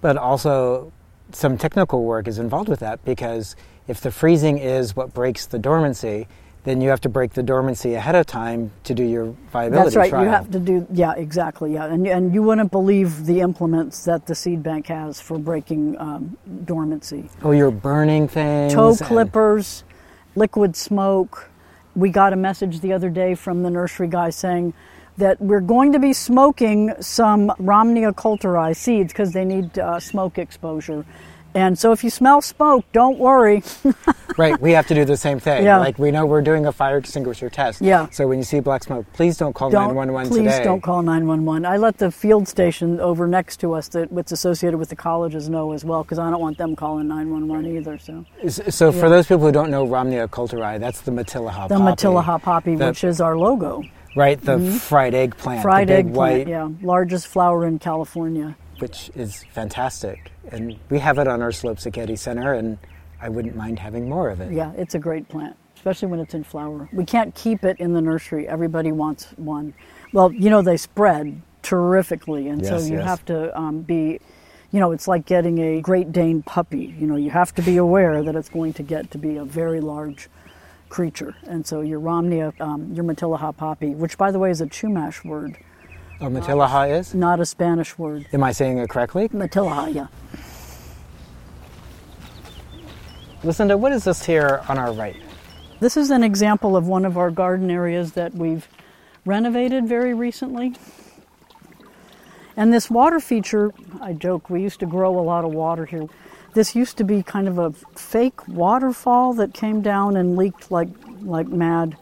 But 0.00 0.16
also, 0.16 0.92
some 1.32 1.58
technical 1.58 2.04
work 2.04 2.28
is 2.28 2.38
involved 2.38 2.68
with 2.68 2.78
that 2.78 3.04
because 3.04 3.56
if 3.88 4.00
the 4.00 4.12
freezing 4.12 4.58
is 4.58 4.94
what 4.94 5.12
breaks 5.12 5.44
the 5.44 5.58
dormancy, 5.58 6.28
then 6.62 6.80
you 6.80 6.88
have 6.88 7.00
to 7.00 7.08
break 7.08 7.32
the 7.32 7.42
dormancy 7.42 7.94
ahead 7.94 8.14
of 8.14 8.26
time 8.26 8.70
to 8.84 8.94
do 8.94 9.02
your 9.02 9.34
viability 9.50 9.72
trial. 9.72 9.84
That's 9.84 9.96
right. 9.96 10.10
trial. 10.10 10.22
You 10.22 10.30
have 10.30 10.50
to 10.52 10.60
do, 10.60 10.86
yeah, 10.92 11.14
exactly, 11.16 11.74
yeah. 11.74 11.86
And, 11.86 12.06
and 12.06 12.32
you 12.32 12.44
wouldn't 12.44 12.70
believe 12.70 13.26
the 13.26 13.40
implements 13.40 14.04
that 14.04 14.26
the 14.26 14.36
seed 14.36 14.62
bank 14.62 14.86
has 14.86 15.20
for 15.20 15.36
breaking 15.36 15.98
um, 15.98 16.38
dormancy. 16.64 17.28
oh, 17.42 17.50
you're 17.50 17.72
burning 17.72 18.28
things. 18.28 18.72
toe 18.72 18.90
and- 18.90 19.00
clippers, 19.00 19.82
liquid 20.36 20.76
smoke. 20.76 21.50
We 21.96 22.10
got 22.10 22.34
a 22.34 22.36
message 22.36 22.80
the 22.80 22.92
other 22.92 23.08
day 23.08 23.34
from 23.34 23.62
the 23.62 23.70
nursery 23.70 24.08
guy 24.08 24.28
saying 24.28 24.74
that 25.16 25.40
we're 25.40 25.62
going 25.62 25.92
to 25.92 25.98
be 25.98 26.12
smoking 26.12 26.92
some 27.00 27.48
Romneya 27.58 28.12
coulteri 28.12 28.76
seeds 28.76 29.14
because 29.14 29.32
they 29.32 29.46
need 29.46 29.78
uh, 29.78 29.98
smoke 29.98 30.36
exposure. 30.36 31.06
And 31.56 31.78
so 31.78 31.90
if 31.92 32.04
you 32.04 32.10
smell 32.10 32.42
smoke, 32.42 32.84
don't 32.92 33.18
worry. 33.18 33.62
right, 34.36 34.60
we 34.60 34.72
have 34.72 34.86
to 34.88 34.94
do 34.94 35.06
the 35.06 35.16
same 35.16 35.40
thing. 35.40 35.64
Yeah. 35.64 35.78
Like 35.78 35.98
we 35.98 36.10
know 36.10 36.26
we're 36.26 36.42
doing 36.42 36.66
a 36.66 36.72
fire 36.72 36.98
extinguisher 36.98 37.48
test. 37.48 37.80
Yeah. 37.80 38.08
So 38.10 38.28
when 38.28 38.36
you 38.38 38.44
see 38.44 38.60
black 38.60 38.84
smoke, 38.84 39.06
please 39.14 39.38
don't 39.38 39.54
call 39.54 39.70
don't 39.70 39.94
911 39.94 40.28
please 40.30 40.52
today. 40.52 40.64
don't 40.64 40.82
call 40.82 41.00
911. 41.00 41.64
I 41.64 41.78
let 41.78 41.96
the 41.96 42.10
field 42.10 42.46
station 42.46 43.00
over 43.00 43.26
next 43.26 43.56
to 43.60 43.72
us 43.72 43.88
that 43.88 44.12
what's 44.12 44.32
associated 44.32 44.76
with 44.76 44.90
the 44.90 44.96
colleges 44.96 45.48
know 45.48 45.72
as 45.72 45.82
well 45.82 46.02
because 46.02 46.18
I 46.18 46.30
don't 46.30 46.40
want 46.42 46.58
them 46.58 46.76
calling 46.76 47.08
911 47.08 47.74
either. 47.76 47.96
So 47.98 48.26
So 48.70 48.92
for 48.92 49.08
those 49.08 49.26
people 49.26 49.46
who 49.46 49.52
don't 49.52 49.70
know 49.70 49.86
Romneya 49.86 50.28
coulteri, 50.28 50.78
that's 50.78 51.00
the 51.00 51.10
Matilija 51.10 51.52
poppy. 51.52 51.74
the 51.74 51.80
poppy. 51.80 52.02
Matilija 52.02 52.42
poppy, 52.42 52.74
The- 52.76 52.86
which 52.88 53.02
is 53.04 53.20
our 53.22 53.36
logo, 53.38 53.82
Right, 54.14 54.40
the 54.40 54.56
mm-hmm. 54.56 54.76
fried 54.76 55.14
egg 55.14 55.36
plant. 55.36 55.62
fried 55.62 55.88
the 55.88 55.96
big 55.96 56.06
egg 56.08 56.14
plant, 56.14 56.48
yeah, 56.48 56.68
largest 56.82 57.26
flower 57.26 57.66
in 57.66 57.78
California. 57.78 58.56
Which 58.78 59.10
is 59.14 59.44
fantastic. 59.52 60.30
And 60.50 60.78
we 60.90 60.98
have 60.98 61.18
it 61.18 61.26
on 61.26 61.42
our 61.42 61.52
slopes 61.52 61.86
at 61.86 61.92
Getty 61.92 62.16
Center, 62.16 62.54
and 62.54 62.78
I 63.20 63.28
wouldn't 63.28 63.56
mind 63.56 63.78
having 63.78 64.08
more 64.08 64.28
of 64.28 64.40
it. 64.40 64.52
Yeah, 64.52 64.72
it's 64.76 64.94
a 64.94 64.98
great 64.98 65.28
plant, 65.28 65.56
especially 65.74 66.08
when 66.08 66.20
it's 66.20 66.34
in 66.34 66.44
flower. 66.44 66.88
We 66.92 67.04
can't 67.04 67.34
keep 67.34 67.64
it 67.64 67.78
in 67.80 67.94
the 67.94 68.02
nursery. 68.02 68.46
Everybody 68.46 68.92
wants 68.92 69.26
one. 69.36 69.74
Well, 70.12 70.30
you 70.32 70.50
know, 70.50 70.62
they 70.62 70.76
spread 70.76 71.40
terrifically, 71.62 72.48
and 72.48 72.62
Yes, 72.62 72.68
so 72.70 72.86
you 72.86 72.98
yes. 72.98 73.06
have 73.06 73.24
to 73.26 73.58
um, 73.58 73.80
be, 73.80 74.20
you 74.70 74.80
know, 74.80 74.92
it's 74.92 75.08
like 75.08 75.26
getting 75.26 75.58
a 75.58 75.80
Great 75.80 76.12
Dane 76.12 76.42
puppy. 76.42 76.94
You 76.98 77.06
know, 77.06 77.16
you 77.16 77.30
have 77.30 77.54
to 77.54 77.62
be 77.62 77.78
aware 77.78 78.22
that 78.22 78.36
it's 78.36 78.48
going 78.48 78.74
to 78.74 78.82
get 78.82 79.10
to 79.12 79.18
be 79.18 79.36
a 79.36 79.44
very 79.44 79.80
large 79.80 80.28
creature. 80.88 81.34
And 81.44 81.66
so 81.66 81.80
your 81.80 82.00
Romneya, 82.00 82.60
um, 82.60 82.92
your 82.92 83.04
Matilija 83.04 83.56
poppy, 83.56 83.94
which 83.94 84.16
by 84.16 84.30
the 84.30 84.38
way 84.38 84.50
is 84.50 84.60
a 84.60 84.66
Chumash 84.66 85.24
word, 85.24 85.56
Oh, 86.20 86.26
Matilija 86.28 86.98
is? 86.98 87.14
not 87.14 87.40
a 87.40 87.46
Spanish 87.46 87.98
word. 87.98 88.26
Am 88.32 88.42
I 88.42 88.52
saying 88.52 88.78
it 88.78 88.88
correctly? 88.88 89.28
Matilija, 89.28 89.94
yeah. 89.94 90.06
Lucinda, 93.44 93.76
what 93.76 93.92
is 93.92 94.04
this 94.04 94.24
here 94.24 94.62
on 94.68 94.78
our 94.78 94.92
right? 94.92 95.16
This 95.78 95.96
is 95.96 96.10
an 96.10 96.24
example 96.24 96.74
of 96.74 96.88
one 96.88 97.04
of 97.04 97.18
our 97.18 97.30
garden 97.30 97.70
areas 97.70 98.12
that 98.12 98.34
we've 98.34 98.66
renovated 99.26 99.86
very 99.86 100.14
recently. 100.14 100.74
And 102.56 102.72
this 102.72 102.88
water 102.88 103.20
feature, 103.20 103.72
I 104.00 104.14
joke, 104.14 104.48
we 104.48 104.62
used 104.62 104.80
to 104.80 104.86
grow 104.86 105.18
a 105.18 105.20
lot 105.20 105.44
of 105.44 105.52
water 105.52 105.84
here. 105.84 106.08
This 106.54 106.74
used 106.74 106.96
to 106.96 107.04
be 107.04 107.22
kind 107.22 107.46
of 107.46 107.58
a 107.58 107.72
fake 107.72 108.48
waterfall 108.48 109.34
that 109.34 109.52
came 109.52 109.82
down 109.82 110.16
and 110.16 110.36
leaked 110.36 110.70
like 110.70 110.88
like 111.20 111.48
mad. 111.48 111.98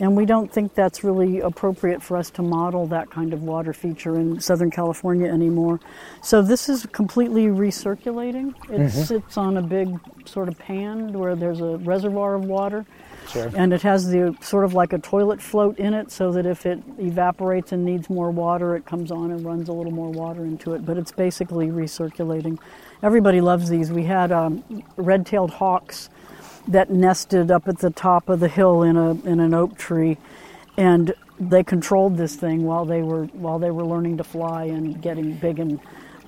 And 0.00 0.16
we 0.16 0.24
don't 0.24 0.50
think 0.50 0.74
that's 0.74 1.04
really 1.04 1.40
appropriate 1.40 2.02
for 2.02 2.16
us 2.16 2.30
to 2.30 2.42
model 2.42 2.86
that 2.86 3.10
kind 3.10 3.34
of 3.34 3.42
water 3.42 3.74
feature 3.74 4.16
in 4.18 4.40
Southern 4.40 4.70
California 4.70 5.30
anymore. 5.30 5.78
So 6.22 6.40
this 6.40 6.70
is 6.70 6.86
completely 6.86 7.46
recirculating. 7.48 8.54
It 8.70 8.90
sits 8.90 9.36
on 9.36 9.58
a 9.58 9.62
big 9.62 10.00
sort 10.24 10.48
of 10.48 10.58
pan 10.58 11.12
where 11.12 11.36
there's 11.36 11.60
a 11.60 11.76
reservoir 11.78 12.34
of 12.34 12.46
water. 12.46 12.86
Sure. 13.28 13.50
And 13.54 13.74
it 13.74 13.82
has 13.82 14.08
the 14.08 14.34
sort 14.40 14.64
of 14.64 14.72
like 14.72 14.94
a 14.94 14.98
toilet 14.98 15.40
float 15.40 15.78
in 15.78 15.92
it 15.92 16.10
so 16.10 16.32
that 16.32 16.46
if 16.46 16.64
it 16.64 16.82
evaporates 16.98 17.72
and 17.72 17.84
needs 17.84 18.08
more 18.08 18.30
water, 18.30 18.76
it 18.76 18.86
comes 18.86 19.10
on 19.10 19.30
and 19.30 19.44
runs 19.44 19.68
a 19.68 19.72
little 19.72 19.92
more 19.92 20.10
water 20.10 20.44
into 20.46 20.72
it. 20.72 20.86
But 20.86 20.96
it's 20.96 21.12
basically 21.12 21.68
recirculating. 21.68 22.58
Everybody 23.02 23.42
loves 23.42 23.68
these. 23.68 23.92
We 23.92 24.04
had 24.04 24.32
um, 24.32 24.64
red 24.96 25.26
tailed 25.26 25.50
hawks 25.50 26.08
that 26.68 26.90
nested 26.90 27.50
up 27.50 27.68
at 27.68 27.78
the 27.78 27.90
top 27.90 28.28
of 28.28 28.40
the 28.40 28.48
hill 28.48 28.82
in 28.82 28.96
a 28.96 29.10
in 29.22 29.40
an 29.40 29.54
oak 29.54 29.76
tree, 29.78 30.16
and 30.76 31.14
they 31.38 31.64
controlled 31.64 32.16
this 32.16 32.36
thing 32.36 32.64
while 32.64 32.84
they 32.84 33.02
were 33.02 33.24
while 33.26 33.58
they 33.58 33.70
were 33.70 33.84
learning 33.84 34.18
to 34.18 34.24
fly 34.24 34.64
and 34.64 35.00
getting 35.02 35.32
big 35.34 35.58
and 35.58 35.80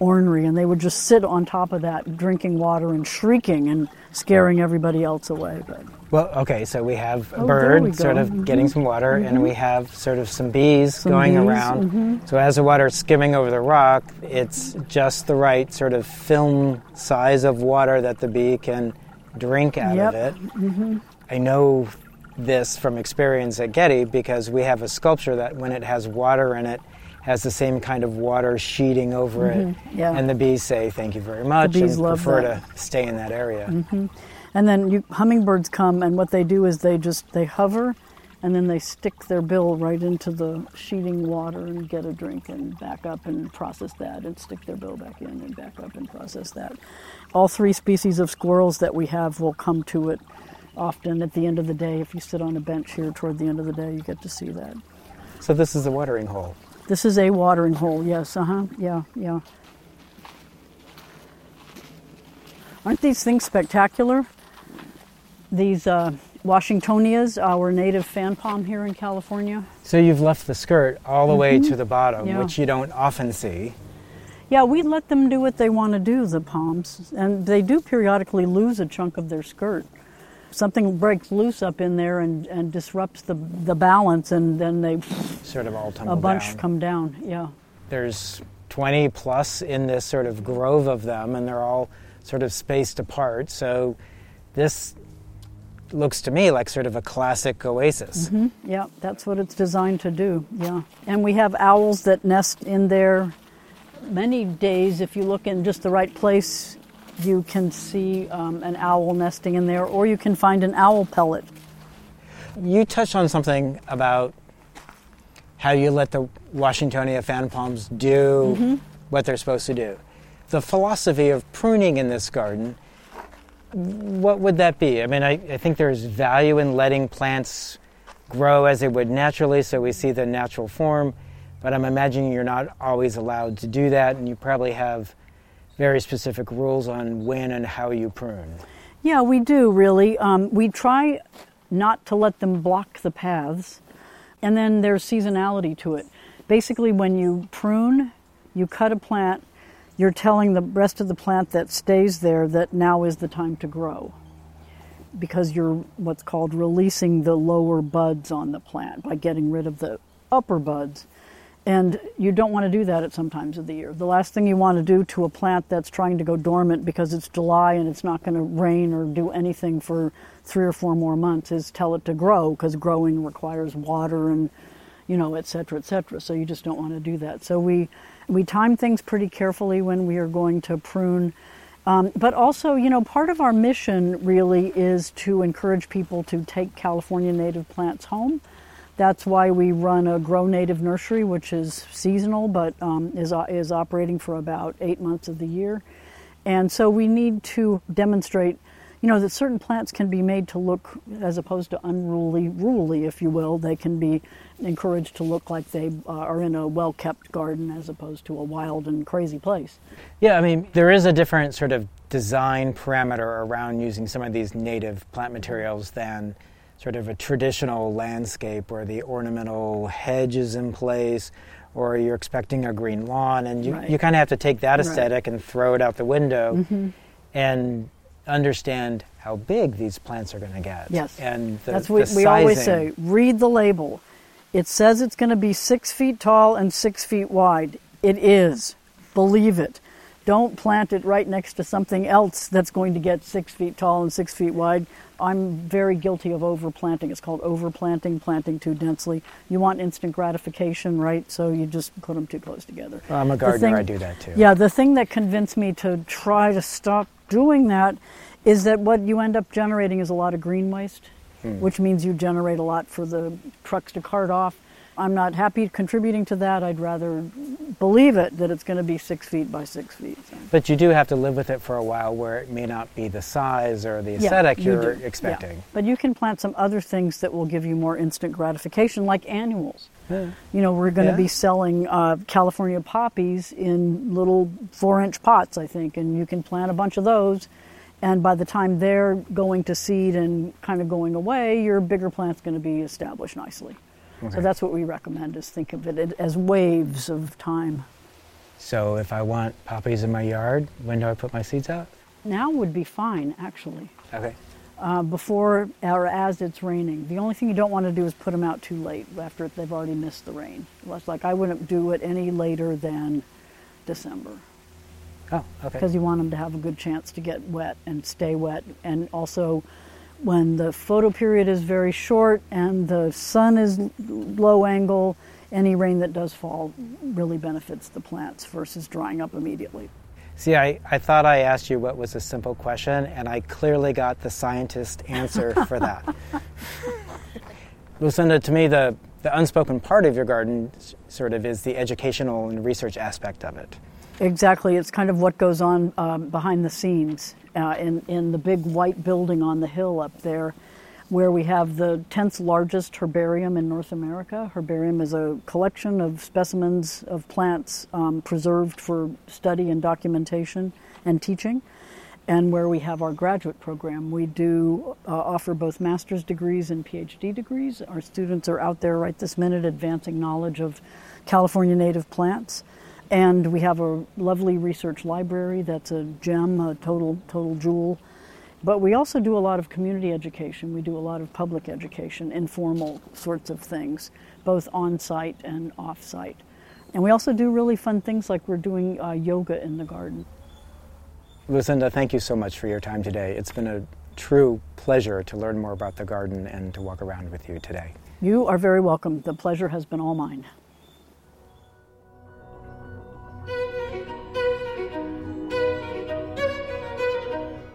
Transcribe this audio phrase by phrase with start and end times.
[0.02, 3.88] ornery, and they would just sit on top of that, drinking water and shrieking and
[4.10, 5.62] scaring everybody else away.
[5.66, 9.42] But Well, okay, so we have a Oh, bird sort of getting some water, and
[9.42, 11.48] we have sort of some bees Some going bees, mm-hmm.
[11.48, 12.28] around.
[12.28, 16.04] So as the water is skimming over the rock, it's just the right sort of
[16.04, 18.92] film size of water that the bee can
[19.38, 20.34] drink out Yep.
[20.34, 20.82] Mm-hmm.
[20.82, 21.02] of it.
[21.30, 21.88] I know
[22.36, 26.56] this from experience at Getty because we have a sculpture that when it has water
[26.56, 26.80] in it,
[27.22, 29.76] has the same kind of water sheeting over it.
[29.94, 30.12] yeah.
[30.16, 32.62] And the bees say thank you very much the bees and love prefer that.
[32.62, 32.72] Mm-hmm.
[32.72, 33.66] to stay in that area.
[34.54, 37.94] And then you, hummingbirds come, and what they do is they just they hover,
[38.42, 42.48] and then they stick their bill right into the sheeting water and get a drink
[42.48, 45.94] and back up and process that, and stick their bill back in and back up
[45.96, 46.76] and process that.
[47.32, 50.20] All three species of squirrels that we have will come to it
[50.76, 52.00] often at the end of the day.
[52.00, 54.20] If you sit on a bench here toward the end of the day, you get
[54.22, 54.76] to see that.
[55.40, 56.56] So this is a watering hole.
[56.88, 59.40] This is a watering hole, yes, uh huh, yeah, yeah.
[62.84, 64.26] Aren't these things spectacular?
[65.52, 66.12] These uh,
[66.44, 69.64] Washingtonias, our native fan palm here in California.
[69.84, 72.28] So you've left the skirt all the way to the bottom, Mm-hmm.
[72.28, 72.38] Yeah.
[72.42, 73.74] which you don't often see.
[74.50, 77.80] Yeah, we let them do what they want to do, the palms, and they do
[77.80, 79.86] periodically lose a chunk of their skirt.
[80.50, 85.00] Something breaks loose up in there and, and disrupts the, the balance, and then they
[85.42, 86.56] Sort of all tumble a bunch down.
[86.58, 87.16] come down.
[87.24, 87.48] Yeah.
[87.88, 91.88] There's 20 plus in this sort of grove of them, and they're all
[92.22, 93.48] sort of spaced apart.
[93.48, 93.96] So
[94.52, 94.94] this
[95.92, 98.30] looks to me like sort of a classic oasis.
[98.64, 100.44] Yeah, that's what it's designed to do.
[100.56, 100.82] Yeah.
[101.06, 103.32] And we have owls that nest in there
[104.02, 105.00] many days.
[105.00, 106.76] If you look in just the right place,
[107.20, 111.04] you can see um, an owl nesting in there, or you can find an owl
[111.06, 111.44] pellet.
[112.60, 114.34] You touched on something about
[115.58, 118.74] how you let the Washingtonia fan palms do Mm-hmm.
[119.10, 119.98] what they're supposed to do.
[120.50, 122.76] The philosophy of pruning in this garden,
[123.72, 125.02] what would that be?
[125.02, 127.78] I mean, I, I think there's value in letting plants
[128.28, 131.14] grow as they would naturally, so we see the natural form,
[131.60, 135.14] but I'm imagining you're not always allowed to do that, and you probably have
[135.78, 138.54] very specific rules on when and how you prune.
[139.02, 140.16] Yeah, we do really.
[140.18, 141.20] Um, we try
[141.70, 143.80] not to let them block the paths,
[144.42, 146.06] and then there's seasonality to it.
[146.46, 148.12] Basically, when you prune,
[148.54, 149.42] you cut a plant,
[150.02, 153.54] you're telling the rest of the plant that stays there that now is the time
[153.54, 154.12] to grow.
[155.16, 159.78] Because you're what's called releasing the lower buds on the plant by getting rid of
[159.78, 160.00] the
[160.32, 161.06] upper buds.
[161.64, 163.92] And you don't want to do that at some times of the year.
[163.92, 166.84] The last thing you want to do to a plant that's trying to go dormant
[166.84, 170.12] because it's July and it's not going to rain or do anything for
[170.42, 174.50] three or four more months is tell it to grow because growing requires water and,
[175.06, 176.20] you know, et cetera, et cetera.
[176.20, 177.44] So you just don't want to do that.
[177.44, 177.88] So we,
[178.28, 181.32] we time things pretty carefully when we are going to prune.
[181.86, 186.44] Um, but also, you know, part of our mission really is to encourage people to
[186.44, 188.40] take California native plants home.
[188.96, 193.72] That's why we run a Grow Native nursery, which is seasonal but um, is, is
[193.72, 195.82] operating for about eight months of the year.
[196.44, 198.58] And so we need to demonstrate,
[199.02, 203.04] you know, that certain plants can be made to look, as opposed to unruly, ruly,
[203.04, 204.22] if you will, they can be
[204.60, 208.38] encouraged to look like they uh, are in a well kept garden as opposed to
[208.38, 209.80] a wild and crazy place.
[210.20, 214.32] Yeah, I mean, there is a different sort of design parameter around using some of
[214.32, 216.36] these native plant materials than
[216.78, 221.32] sort of a traditional landscape where the ornamental hedge is in place
[221.74, 223.88] or you're expecting a green lawn and you, Right.
[223.90, 224.80] you kind of have to take that Right.
[224.80, 224.90] Mm-hmm.
[224.90, 226.64] aesthetic and throw it out the window
[227.34, 227.88] and
[228.26, 230.90] understand how big these plants are going to get.
[230.90, 231.18] Yes.
[231.18, 232.92] And the, That's what the we always say.
[232.98, 234.00] Read the label.
[234.52, 237.78] It says it's going to be six feet tall and six feet wide.
[238.02, 238.74] It is.
[239.14, 239.80] Believe it.
[240.24, 244.02] Don't plant it right next to something else that's going to get six feet tall
[244.02, 244.86] and six feet wide.
[245.18, 247.10] I'm very guilty of overplanting.
[247.10, 249.22] It's called overplanting, planting too densely.
[249.48, 251.30] You want instant gratification, right?
[251.30, 253.00] So you just put them too close together.
[253.08, 254.32] Well, I'm a gardener, thing- I do that too.
[254.36, 257.96] Yeah, the thing that convinced me to try to stop doing that
[258.44, 261.08] is that what you end up generating is a lot of green waste,
[261.42, 261.60] hmm.
[261.60, 263.32] which means you generate a lot for the
[263.64, 264.56] trucks to cart off.
[264.96, 266.62] I'm not happy contributing to that.
[266.62, 267.22] I'd rather
[267.78, 270.18] believe it that it's going to be six feet by six feet.
[270.28, 270.36] so.
[270.50, 272.94] But you do have to live with it for a while where it may not
[272.94, 275.00] be the size or the Yeah, aesthetic you you're do.
[275.00, 275.06] Yeah.
[275.06, 275.62] expecting.
[275.72, 279.28] But you can plant some other things that will give you more instant gratification, like
[279.28, 279.88] annuals.
[280.10, 285.56] You know, we're going to be selling uh, California poppies in little four inch pots,
[285.56, 287.48] I think, and you can plant a bunch of those.
[288.02, 292.10] And by the time they're going to seed and kind of going away, your bigger
[292.10, 293.74] plant's going to be established nicely.
[294.30, 297.84] So that's what we recommend is think of it as waves of time.
[298.58, 301.88] So if I want poppies in my yard, when do I put my seeds out?
[302.24, 303.88] Now would be fine, actually.
[304.14, 304.34] Okay.
[304.78, 307.08] uh, before or as it's raining.
[307.08, 309.48] The only thing you don't want to do is put them out too late after
[309.48, 310.66] they've already missed the rain.
[310.88, 313.22] It's like I wouldn't do it any later than
[313.86, 314.38] December
[315.32, 315.72] Oh, okay.
[315.72, 318.62] because you want them to have a good chance to get wet and stay wet.
[318.84, 319.62] And also,
[320.22, 325.16] when the photo period is very short and the sun is low angle,
[325.50, 329.90] any rain that does fall really benefits the plants versus drying up immediately.
[330.36, 333.92] See, I, I thought I asked you what was a simple question, and I clearly
[333.92, 336.16] got the scientist answer for that.
[338.00, 340.72] Lucinda, to me, the, the unspoken part of your garden
[341.08, 343.76] sort of is the educational and research aspect of it.
[344.22, 344.76] Exactly.
[344.76, 348.64] It's kind of what goes on um, behind the scenes uh, in, in the big
[348.64, 350.54] white building on the hill up there
[351.08, 354.52] where we have the 10th largest herbarium in North America.
[354.54, 360.72] Herbarium is a collection of specimens of plants um, preserved for study and documentation
[361.04, 361.60] and teaching.
[362.28, 366.86] And where we have our graduate program, we do uh, offer both master's degrees and
[366.86, 367.82] PhD degrees.
[367.82, 370.80] Our students are out there right this minute advancing knowledge of
[371.26, 372.62] California native plants.
[373.12, 377.98] And we have a lovely research library that's a gem, a total, total jewel
[378.64, 380.72] but we also do a lot of community education.
[380.72, 384.12] We do a lot of public education, informal sorts of things,
[384.44, 386.36] both on site and off site.
[386.94, 390.24] And we also do really fun things like we're doing uh, yoga in the garden.
[391.48, 393.34] Lucinda, thank you so much for your time today.
[393.36, 397.32] It's been a true pleasure to learn more about the garden and to walk around
[397.32, 397.94] with you today.
[398.20, 399.22] You are very welcome.
[399.22, 400.46] The pleasure has been all mine.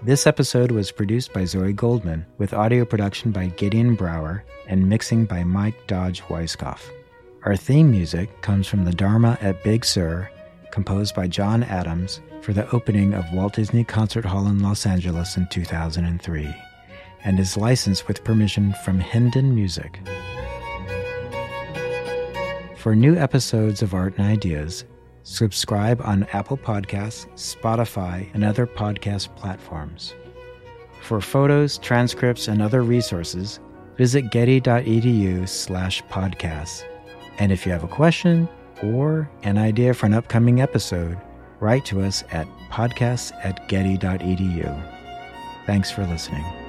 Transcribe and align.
This 0.08 0.26
episode 0.26 0.72
was 0.72 0.89
produced 0.89 1.34
by 1.34 1.43
Zoe 1.43 1.74
Goldman, 1.74 2.26
with 2.38 2.54
audio 2.54 2.86
production 2.86 3.34
by 3.34 3.48
Gideon 3.48 3.93
Brower 3.93 4.46
and 4.65 4.88
mixing 4.88 5.26
by 5.26 5.43
Mike 5.43 5.86
Dodge 5.86 6.22
Weiskopf. 6.22 6.80
Our 7.43 7.58
theme 7.58 7.91
music 7.91 8.41
comes 8.41 8.67
from 8.67 8.86
the 8.86 8.93
Dharma 8.93 9.38
at 9.41 9.65
Big 9.65 9.84
Sur, 9.84 10.30
composed 10.72 11.13
by 11.13 11.28
John 11.28 11.62
Adams 11.63 12.22
for 12.39 12.54
the 12.54 12.72
opening 12.72 13.15
of 13.15 13.26
Walt 13.34 13.56
Disney 13.56 13.84
Concert 13.84 14.24
Hall 14.24 14.48
in 14.48 14.60
Los 14.60 14.86
Angeles 14.86 15.36
in 15.36 15.46
2003, 15.50 16.56
and 17.26 17.38
is 17.38 17.58
licensed 17.58 18.08
with 18.08 18.24
permission 18.24 18.74
from 18.86 19.02
Hendon 19.02 19.54
Music. 19.54 20.00
For 22.78 22.96
new 22.96 23.17
episodes 23.17 23.82
of 23.82 23.93
Art 23.93 24.17
and 24.17 24.26
Ideas, 24.26 24.86
Subscribe 25.27 26.01
on 26.05 26.23
Apple 26.31 26.55
Podcasts, 26.55 27.27
Spotify, 27.35 28.33
and 28.33 28.45
other 28.45 28.65
podcast 28.65 29.35
platforms. 29.35 30.15
For 31.01 31.19
photos, 31.19 31.77
transcripts, 31.77 32.47
and 32.47 32.61
other 32.61 32.81
resources, 32.81 33.59
visit 33.97 34.31
getty.edu 34.31 35.47
slash 35.49 36.01
podcasts. 36.05 36.85
And 37.39 37.51
if 37.51 37.65
you 37.65 37.73
have 37.73 37.83
a 37.83 37.89
question 37.89 38.47
or 38.81 39.29
an 39.43 39.57
idea 39.57 39.93
for 39.93 40.05
an 40.05 40.13
upcoming 40.13 40.61
episode, 40.61 41.17
write 41.59 41.83
to 41.85 42.03
us 42.03 42.23
at 42.31 42.47
podcasts 42.71 43.33
at 43.43 43.67
getty.edu. 43.67 44.93
Thanks 45.65 45.91
for 45.91 46.05
listening. 46.05 46.66